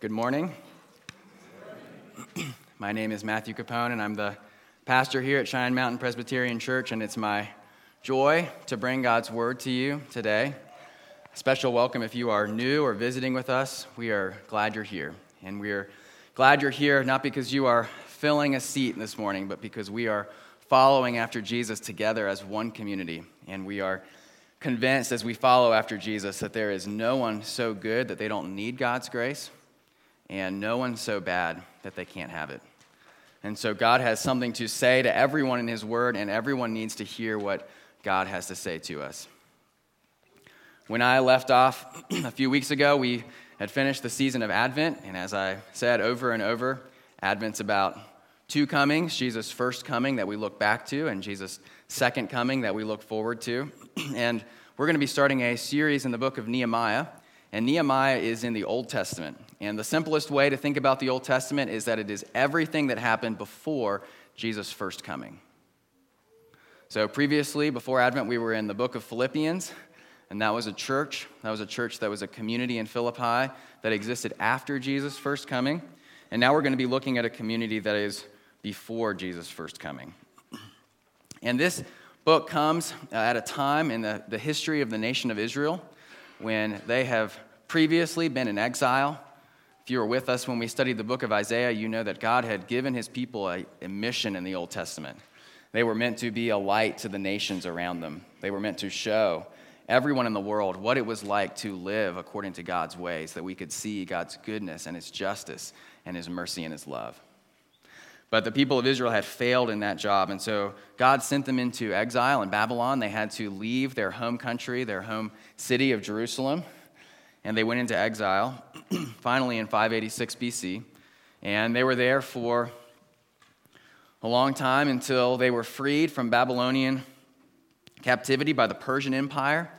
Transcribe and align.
Good 0.00 0.12
morning. 0.12 0.54
my 2.78 2.92
name 2.92 3.10
is 3.10 3.24
Matthew 3.24 3.52
Capone, 3.52 3.90
and 3.90 4.00
I'm 4.00 4.14
the 4.14 4.36
pastor 4.84 5.20
here 5.20 5.40
at 5.40 5.48
Cheyenne 5.48 5.74
Mountain 5.74 5.98
Presbyterian 5.98 6.60
Church, 6.60 6.92
and 6.92 7.02
it's 7.02 7.16
my 7.16 7.48
joy 8.00 8.48
to 8.66 8.76
bring 8.76 9.02
God's 9.02 9.28
word 9.28 9.58
to 9.60 9.72
you 9.72 10.00
today. 10.12 10.54
A 11.34 11.36
Special 11.36 11.72
welcome 11.72 12.04
if 12.04 12.14
you 12.14 12.30
are 12.30 12.46
new 12.46 12.84
or 12.84 12.94
visiting 12.94 13.34
with 13.34 13.50
us. 13.50 13.88
We 13.96 14.12
are 14.12 14.36
glad 14.46 14.76
you're 14.76 14.84
here. 14.84 15.16
And 15.42 15.58
we're 15.58 15.90
glad 16.36 16.62
you're 16.62 16.70
here 16.70 17.02
not 17.02 17.24
because 17.24 17.52
you 17.52 17.66
are 17.66 17.88
filling 18.06 18.54
a 18.54 18.60
seat 18.60 18.96
this 18.96 19.18
morning, 19.18 19.48
but 19.48 19.60
because 19.60 19.90
we 19.90 20.06
are 20.06 20.28
following 20.68 21.18
after 21.18 21.40
Jesus 21.40 21.80
together 21.80 22.28
as 22.28 22.44
one 22.44 22.70
community. 22.70 23.24
And 23.48 23.66
we 23.66 23.80
are 23.80 24.04
convinced 24.60 25.10
as 25.10 25.24
we 25.24 25.34
follow 25.34 25.72
after 25.72 25.98
Jesus 25.98 26.38
that 26.38 26.52
there 26.52 26.70
is 26.70 26.86
no 26.86 27.16
one 27.16 27.42
so 27.42 27.74
good 27.74 28.06
that 28.06 28.18
they 28.18 28.28
don't 28.28 28.54
need 28.54 28.78
God's 28.78 29.08
grace 29.08 29.50
and 30.30 30.60
no 30.60 30.76
one's 30.76 31.00
so 31.00 31.20
bad 31.20 31.62
that 31.82 31.96
they 31.96 32.04
can't 32.04 32.30
have 32.30 32.50
it. 32.50 32.60
And 33.42 33.56
so 33.56 33.72
God 33.72 34.00
has 34.00 34.20
something 34.20 34.52
to 34.54 34.68
say 34.68 35.02
to 35.02 35.14
everyone 35.14 35.60
in 35.60 35.68
His 35.68 35.84
Word, 35.84 36.16
and 36.16 36.28
everyone 36.30 36.74
needs 36.74 36.96
to 36.96 37.04
hear 37.04 37.38
what 37.38 37.68
God 38.02 38.26
has 38.26 38.48
to 38.48 38.54
say 38.54 38.78
to 38.80 39.02
us. 39.02 39.28
When 40.88 41.02
I 41.02 41.20
left 41.20 41.50
off 41.50 42.02
a 42.10 42.30
few 42.30 42.50
weeks 42.50 42.70
ago, 42.70 42.96
we 42.96 43.24
had 43.58 43.70
finished 43.70 44.02
the 44.02 44.10
season 44.10 44.42
of 44.42 44.50
Advent, 44.50 45.00
and 45.04 45.16
as 45.16 45.34
I 45.34 45.58
said 45.72 46.00
over 46.00 46.32
and 46.32 46.42
over, 46.42 46.80
Advent's 47.20 47.60
about 47.60 47.98
two 48.48 48.66
comings 48.66 49.16
Jesus' 49.16 49.50
first 49.50 49.84
coming 49.84 50.16
that 50.16 50.26
we 50.26 50.36
look 50.36 50.58
back 50.58 50.86
to, 50.86 51.08
and 51.08 51.22
Jesus' 51.22 51.60
second 51.88 52.30
coming 52.30 52.62
that 52.62 52.74
we 52.74 52.84
look 52.84 53.02
forward 53.02 53.40
to. 53.42 53.70
and 54.14 54.44
we're 54.76 54.86
going 54.86 54.94
to 54.94 55.00
be 55.00 55.06
starting 55.06 55.42
a 55.42 55.56
series 55.56 56.04
in 56.04 56.10
the 56.12 56.18
book 56.18 56.38
of 56.38 56.48
Nehemiah, 56.48 57.06
and 57.52 57.66
Nehemiah 57.66 58.18
is 58.18 58.44
in 58.44 58.52
the 58.52 58.64
Old 58.64 58.88
Testament. 58.88 59.38
And 59.60 59.78
the 59.78 59.84
simplest 59.84 60.30
way 60.30 60.50
to 60.50 60.56
think 60.56 60.76
about 60.76 61.00
the 61.00 61.08
Old 61.08 61.24
Testament 61.24 61.70
is 61.70 61.86
that 61.86 61.98
it 61.98 62.10
is 62.10 62.24
everything 62.34 62.88
that 62.88 62.98
happened 62.98 63.38
before 63.38 64.02
Jesus' 64.36 64.70
first 64.70 65.02
coming. 65.02 65.40
So, 66.88 67.08
previously, 67.08 67.70
before 67.70 68.00
Advent, 68.00 68.28
we 68.28 68.38
were 68.38 68.54
in 68.54 68.66
the 68.66 68.74
book 68.74 68.94
of 68.94 69.04
Philippians, 69.04 69.72
and 70.30 70.40
that 70.40 70.54
was 70.54 70.66
a 70.66 70.72
church. 70.72 71.26
That 71.42 71.50
was 71.50 71.60
a 71.60 71.66
church 71.66 71.98
that 71.98 72.08
was 72.08 72.22
a 72.22 72.26
community 72.26 72.78
in 72.78 72.86
Philippi 72.86 73.52
that 73.82 73.92
existed 73.92 74.32
after 74.38 74.78
Jesus' 74.78 75.18
first 75.18 75.48
coming. 75.48 75.82
And 76.30 76.40
now 76.40 76.54
we're 76.54 76.62
going 76.62 76.72
to 76.72 76.78
be 76.78 76.86
looking 76.86 77.18
at 77.18 77.24
a 77.24 77.30
community 77.30 77.78
that 77.80 77.96
is 77.96 78.24
before 78.62 79.12
Jesus' 79.12 79.50
first 79.50 79.80
coming. 79.80 80.14
And 81.42 81.58
this 81.58 81.82
book 82.24 82.48
comes 82.48 82.92
uh, 83.12 83.16
at 83.16 83.36
a 83.36 83.40
time 83.40 83.90
in 83.90 84.02
the, 84.02 84.22
the 84.28 84.38
history 84.38 84.80
of 84.80 84.90
the 84.90 84.98
nation 84.98 85.30
of 85.30 85.38
Israel 85.38 85.82
when 86.38 86.80
they 86.86 87.04
have 87.04 87.38
previously 87.68 88.28
been 88.28 88.48
in 88.48 88.58
exile 88.58 89.20
if 89.88 89.92
you 89.92 90.00
were 90.00 90.06
with 90.06 90.28
us 90.28 90.46
when 90.46 90.58
we 90.58 90.66
studied 90.66 90.98
the 90.98 91.02
book 91.02 91.22
of 91.22 91.32
Isaiah, 91.32 91.70
you 91.70 91.88
know 91.88 92.02
that 92.02 92.20
God 92.20 92.44
had 92.44 92.66
given 92.66 92.92
his 92.92 93.08
people 93.08 93.48
a, 93.48 93.64
a 93.80 93.88
mission 93.88 94.36
in 94.36 94.44
the 94.44 94.54
Old 94.54 94.70
Testament. 94.70 95.18
They 95.72 95.82
were 95.82 95.94
meant 95.94 96.18
to 96.18 96.30
be 96.30 96.50
a 96.50 96.58
light 96.58 96.98
to 96.98 97.08
the 97.08 97.18
nations 97.18 97.64
around 97.64 98.00
them, 98.00 98.22
they 98.42 98.50
were 98.50 98.60
meant 98.60 98.76
to 98.80 98.90
show 98.90 99.46
everyone 99.88 100.26
in 100.26 100.34
the 100.34 100.40
world 100.40 100.76
what 100.76 100.98
it 100.98 101.06
was 101.06 101.24
like 101.24 101.56
to 101.56 101.74
live 101.74 102.18
according 102.18 102.52
to 102.52 102.62
God's 102.62 102.98
ways, 102.98 103.32
that 103.32 103.42
we 103.42 103.54
could 103.54 103.72
see 103.72 104.04
God's 104.04 104.36
goodness 104.44 104.84
and 104.84 104.94
his 104.94 105.10
justice 105.10 105.72
and 106.04 106.14
his 106.14 106.28
mercy 106.28 106.64
and 106.64 106.72
his 106.72 106.86
love. 106.86 107.18
But 108.28 108.44
the 108.44 108.52
people 108.52 108.78
of 108.78 108.86
Israel 108.86 109.10
had 109.10 109.24
failed 109.24 109.70
in 109.70 109.80
that 109.80 109.96
job, 109.96 110.28
and 110.28 110.38
so 110.38 110.74
God 110.98 111.22
sent 111.22 111.46
them 111.46 111.58
into 111.58 111.94
exile 111.94 112.42
in 112.42 112.50
Babylon. 112.50 112.98
They 112.98 113.08
had 113.08 113.30
to 113.30 113.48
leave 113.48 113.94
their 113.94 114.10
home 114.10 114.36
country, 114.36 114.84
their 114.84 115.00
home 115.00 115.32
city 115.56 115.92
of 115.92 116.02
Jerusalem, 116.02 116.62
and 117.42 117.56
they 117.56 117.64
went 117.64 117.80
into 117.80 117.96
exile, 117.96 118.62
finally 119.20 119.58
in 119.58 119.66
586 119.66 120.34
BC. 120.36 120.82
And 121.42 121.74
they 121.74 121.84
were 121.84 121.94
there 121.94 122.20
for 122.20 122.70
a 124.22 124.28
long 124.28 124.54
time 124.54 124.88
until 124.88 125.36
they 125.36 125.50
were 125.50 125.62
freed 125.62 126.10
from 126.10 126.30
Babylonian 126.30 127.02
captivity 128.02 128.52
by 128.52 128.66
the 128.66 128.74
Persian 128.74 129.14
Empire 129.14 129.70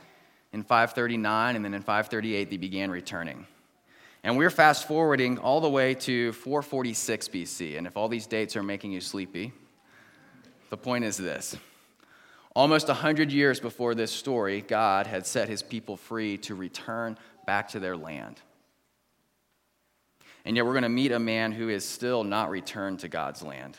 in 0.52 0.62
539, 0.62 1.56
and 1.56 1.64
then 1.64 1.74
in 1.74 1.82
538 1.82 2.50
they 2.50 2.56
began 2.56 2.90
returning. 2.90 3.46
And 4.22 4.36
we're 4.36 4.50
fast 4.50 4.86
forwarding 4.86 5.38
all 5.38 5.60
the 5.60 5.68
way 5.68 5.94
to 5.94 6.32
446 6.32 7.28
BC. 7.28 7.78
And 7.78 7.86
if 7.86 7.96
all 7.96 8.08
these 8.08 8.26
dates 8.26 8.56
are 8.56 8.62
making 8.62 8.92
you 8.92 9.00
sleepy, 9.00 9.52
the 10.68 10.76
point 10.76 11.04
is 11.04 11.16
this. 11.16 11.56
Almost 12.54 12.88
100 12.88 13.32
years 13.32 13.60
before 13.60 13.94
this 13.94 14.10
story, 14.10 14.60
God 14.60 15.06
had 15.06 15.26
set 15.26 15.48
his 15.48 15.62
people 15.62 15.96
free 15.96 16.36
to 16.38 16.54
return 16.54 17.16
back 17.46 17.68
to 17.68 17.80
their 17.80 17.96
land. 17.96 18.40
And 20.44 20.56
yet, 20.56 20.64
we're 20.64 20.72
going 20.72 20.82
to 20.82 20.88
meet 20.88 21.12
a 21.12 21.18
man 21.18 21.52
who 21.52 21.68
is 21.68 21.84
still 21.84 22.24
not 22.24 22.50
returned 22.50 23.00
to 23.00 23.08
God's 23.08 23.42
land. 23.42 23.78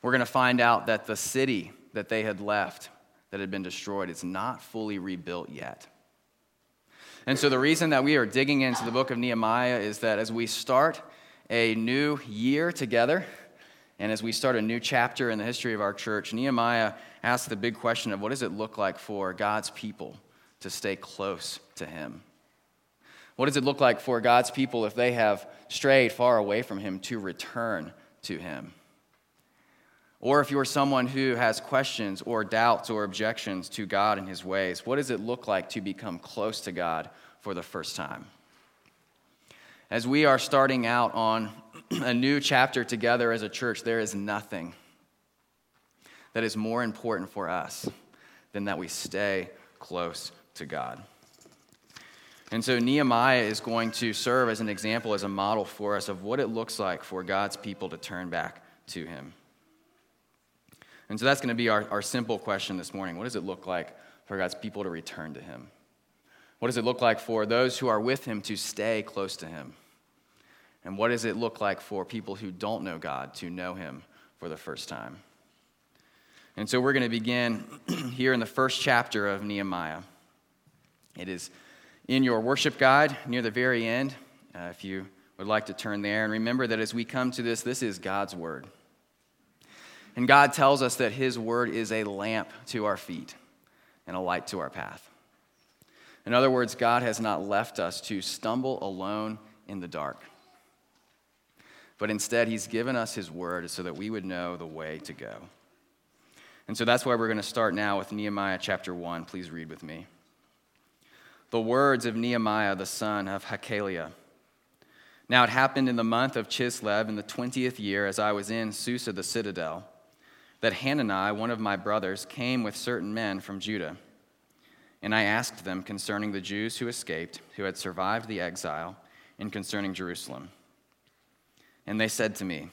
We're 0.00 0.12
going 0.12 0.20
to 0.20 0.26
find 0.26 0.60
out 0.60 0.86
that 0.86 1.06
the 1.06 1.16
city 1.16 1.72
that 1.92 2.08
they 2.08 2.22
had 2.22 2.40
left, 2.40 2.90
that 3.30 3.40
had 3.40 3.50
been 3.50 3.62
destroyed, 3.62 4.10
is 4.10 4.24
not 4.24 4.62
fully 4.62 4.98
rebuilt 4.98 5.50
yet. 5.50 5.86
And 7.26 7.38
so, 7.38 7.48
the 7.48 7.58
reason 7.58 7.90
that 7.90 8.02
we 8.02 8.16
are 8.16 8.26
digging 8.26 8.62
into 8.62 8.84
the 8.84 8.90
book 8.90 9.10
of 9.10 9.18
Nehemiah 9.18 9.78
is 9.78 9.98
that 9.98 10.18
as 10.18 10.32
we 10.32 10.46
start 10.46 11.00
a 11.50 11.74
new 11.74 12.18
year 12.28 12.72
together, 12.72 13.24
and 13.98 14.10
as 14.10 14.22
we 14.22 14.32
start 14.32 14.56
a 14.56 14.62
new 14.62 14.80
chapter 14.80 15.30
in 15.30 15.38
the 15.38 15.44
history 15.44 15.74
of 15.74 15.80
our 15.80 15.94
church, 15.94 16.32
Nehemiah 16.32 16.94
asks 17.22 17.46
the 17.46 17.54
big 17.54 17.76
question 17.76 18.12
of 18.12 18.20
what 18.20 18.30
does 18.30 18.42
it 18.42 18.50
look 18.50 18.76
like 18.76 18.98
for 18.98 19.32
God's 19.32 19.70
people 19.70 20.16
to 20.60 20.70
stay 20.70 20.96
close 20.96 21.60
to 21.76 21.86
Him? 21.86 22.22
What 23.42 23.46
does 23.46 23.56
it 23.56 23.64
look 23.64 23.80
like 23.80 23.98
for 23.98 24.20
God's 24.20 24.52
people 24.52 24.86
if 24.86 24.94
they 24.94 25.14
have 25.14 25.48
strayed 25.66 26.12
far 26.12 26.36
away 26.36 26.62
from 26.62 26.78
Him 26.78 27.00
to 27.00 27.18
return 27.18 27.92
to 28.22 28.38
Him? 28.38 28.72
Or 30.20 30.40
if 30.40 30.52
you're 30.52 30.64
someone 30.64 31.08
who 31.08 31.34
has 31.34 31.58
questions 31.58 32.22
or 32.22 32.44
doubts 32.44 32.88
or 32.88 33.02
objections 33.02 33.68
to 33.70 33.84
God 33.84 34.18
and 34.18 34.28
His 34.28 34.44
ways, 34.44 34.86
what 34.86 34.94
does 34.94 35.10
it 35.10 35.18
look 35.18 35.48
like 35.48 35.70
to 35.70 35.80
become 35.80 36.20
close 36.20 36.60
to 36.60 36.70
God 36.70 37.10
for 37.40 37.52
the 37.52 37.64
first 37.64 37.96
time? 37.96 38.26
As 39.90 40.06
we 40.06 40.24
are 40.24 40.38
starting 40.38 40.86
out 40.86 41.12
on 41.12 41.50
a 41.90 42.14
new 42.14 42.38
chapter 42.38 42.84
together 42.84 43.32
as 43.32 43.42
a 43.42 43.48
church, 43.48 43.82
there 43.82 43.98
is 43.98 44.14
nothing 44.14 44.72
that 46.32 46.44
is 46.44 46.56
more 46.56 46.84
important 46.84 47.28
for 47.28 47.48
us 47.48 47.88
than 48.52 48.66
that 48.66 48.78
we 48.78 48.86
stay 48.86 49.50
close 49.80 50.30
to 50.54 50.64
God. 50.64 51.02
And 52.52 52.62
so 52.62 52.78
Nehemiah 52.78 53.42
is 53.42 53.60
going 53.60 53.92
to 53.92 54.12
serve 54.12 54.50
as 54.50 54.60
an 54.60 54.68
example, 54.68 55.14
as 55.14 55.22
a 55.22 55.28
model 55.28 55.64
for 55.64 55.96
us 55.96 56.10
of 56.10 56.22
what 56.22 56.38
it 56.38 56.48
looks 56.48 56.78
like 56.78 57.02
for 57.02 57.22
God's 57.22 57.56
people 57.56 57.88
to 57.88 57.96
turn 57.96 58.28
back 58.28 58.62
to 58.88 59.06
him. 59.06 59.32
And 61.08 61.18
so 61.18 61.24
that's 61.24 61.40
going 61.40 61.48
to 61.48 61.54
be 61.54 61.70
our, 61.70 61.88
our 61.90 62.02
simple 62.02 62.38
question 62.38 62.76
this 62.76 62.92
morning. 62.92 63.16
What 63.16 63.24
does 63.24 63.36
it 63.36 63.42
look 63.42 63.66
like 63.66 63.96
for 64.26 64.36
God's 64.36 64.54
people 64.54 64.82
to 64.82 64.90
return 64.90 65.32
to 65.32 65.40
him? 65.40 65.68
What 66.58 66.68
does 66.68 66.76
it 66.76 66.84
look 66.84 67.00
like 67.00 67.20
for 67.20 67.46
those 67.46 67.78
who 67.78 67.88
are 67.88 68.00
with 68.00 68.26
him 68.26 68.42
to 68.42 68.56
stay 68.56 69.02
close 69.02 69.36
to 69.38 69.46
him? 69.46 69.72
And 70.84 70.98
what 70.98 71.08
does 71.08 71.24
it 71.24 71.36
look 71.36 71.60
like 71.60 71.80
for 71.80 72.04
people 72.04 72.34
who 72.34 72.50
don't 72.50 72.84
know 72.84 72.98
God 72.98 73.34
to 73.36 73.48
know 73.48 73.72
him 73.74 74.02
for 74.36 74.50
the 74.50 74.58
first 74.58 74.90
time? 74.90 75.16
And 76.58 76.68
so 76.68 76.82
we're 76.82 76.92
going 76.92 77.02
to 77.02 77.08
begin 77.08 77.64
here 78.12 78.34
in 78.34 78.40
the 78.40 78.46
first 78.46 78.82
chapter 78.82 79.26
of 79.26 79.42
Nehemiah. 79.42 80.00
It 81.18 81.28
is 81.28 81.50
in 82.08 82.22
your 82.22 82.40
worship 82.40 82.78
guide 82.78 83.16
near 83.26 83.42
the 83.42 83.50
very 83.50 83.86
end, 83.86 84.14
uh, 84.54 84.68
if 84.70 84.84
you 84.84 85.06
would 85.38 85.46
like 85.46 85.66
to 85.66 85.74
turn 85.74 86.02
there. 86.02 86.24
And 86.24 86.32
remember 86.32 86.66
that 86.66 86.78
as 86.78 86.92
we 86.92 87.04
come 87.04 87.30
to 87.32 87.42
this, 87.42 87.62
this 87.62 87.82
is 87.82 87.98
God's 87.98 88.34
word. 88.34 88.66
And 90.14 90.28
God 90.28 90.52
tells 90.52 90.82
us 90.82 90.96
that 90.96 91.12
His 91.12 91.38
word 91.38 91.70
is 91.70 91.90
a 91.90 92.04
lamp 92.04 92.50
to 92.66 92.84
our 92.84 92.96
feet 92.96 93.34
and 94.06 94.16
a 94.16 94.20
light 94.20 94.48
to 94.48 94.58
our 94.58 94.70
path. 94.70 95.08
In 96.26 96.34
other 96.34 96.50
words, 96.50 96.74
God 96.74 97.02
has 97.02 97.20
not 97.20 97.42
left 97.42 97.78
us 97.78 98.00
to 98.02 98.20
stumble 98.20 98.82
alone 98.82 99.38
in 99.66 99.80
the 99.80 99.88
dark. 99.88 100.22
But 101.98 102.10
instead, 102.10 102.48
He's 102.48 102.66
given 102.66 102.94
us 102.94 103.14
His 103.14 103.30
word 103.30 103.70
so 103.70 103.84
that 103.84 103.96
we 103.96 104.10
would 104.10 104.24
know 104.24 104.56
the 104.56 104.66
way 104.66 104.98
to 105.04 105.12
go. 105.12 105.34
And 106.68 106.76
so 106.76 106.84
that's 106.84 107.06
why 107.06 107.14
we're 107.14 107.28
going 107.28 107.38
to 107.38 107.42
start 107.42 107.74
now 107.74 107.98
with 107.98 108.12
Nehemiah 108.12 108.58
chapter 108.60 108.94
1. 108.94 109.24
Please 109.24 109.50
read 109.50 109.68
with 109.68 109.82
me 109.82 110.06
the 111.52 111.60
words 111.60 112.06
of 112.06 112.16
Nehemiah 112.16 112.74
the 112.74 112.86
son 112.86 113.28
of 113.28 113.44
Hachaliah. 113.44 114.10
Now 115.28 115.44
it 115.44 115.50
happened 115.50 115.86
in 115.86 115.96
the 115.96 116.02
month 116.02 116.34
of 116.34 116.48
Chislev 116.48 117.10
in 117.10 117.14
the 117.14 117.22
twentieth 117.22 117.78
year, 117.78 118.06
as 118.06 118.18
I 118.18 118.32
was 118.32 118.50
in 118.50 118.72
Susa 118.72 119.12
the 119.12 119.22
citadel, 119.22 119.86
that 120.62 120.72
Hanani, 120.72 121.38
one 121.38 121.50
of 121.50 121.60
my 121.60 121.76
brothers, 121.76 122.24
came 122.24 122.62
with 122.62 122.74
certain 122.74 123.12
men 123.12 123.38
from 123.38 123.60
Judah. 123.60 123.98
And 125.02 125.14
I 125.14 125.24
asked 125.24 125.62
them 125.62 125.82
concerning 125.82 126.32
the 126.32 126.40
Jews 126.40 126.78
who 126.78 126.88
escaped, 126.88 127.42
who 127.56 127.64
had 127.64 127.76
survived 127.76 128.28
the 128.28 128.40
exile, 128.40 128.96
and 129.38 129.52
concerning 129.52 129.92
Jerusalem. 129.92 130.48
And 131.86 132.00
they 132.00 132.08
said 132.08 132.34
to 132.36 132.46
me, 132.46 132.70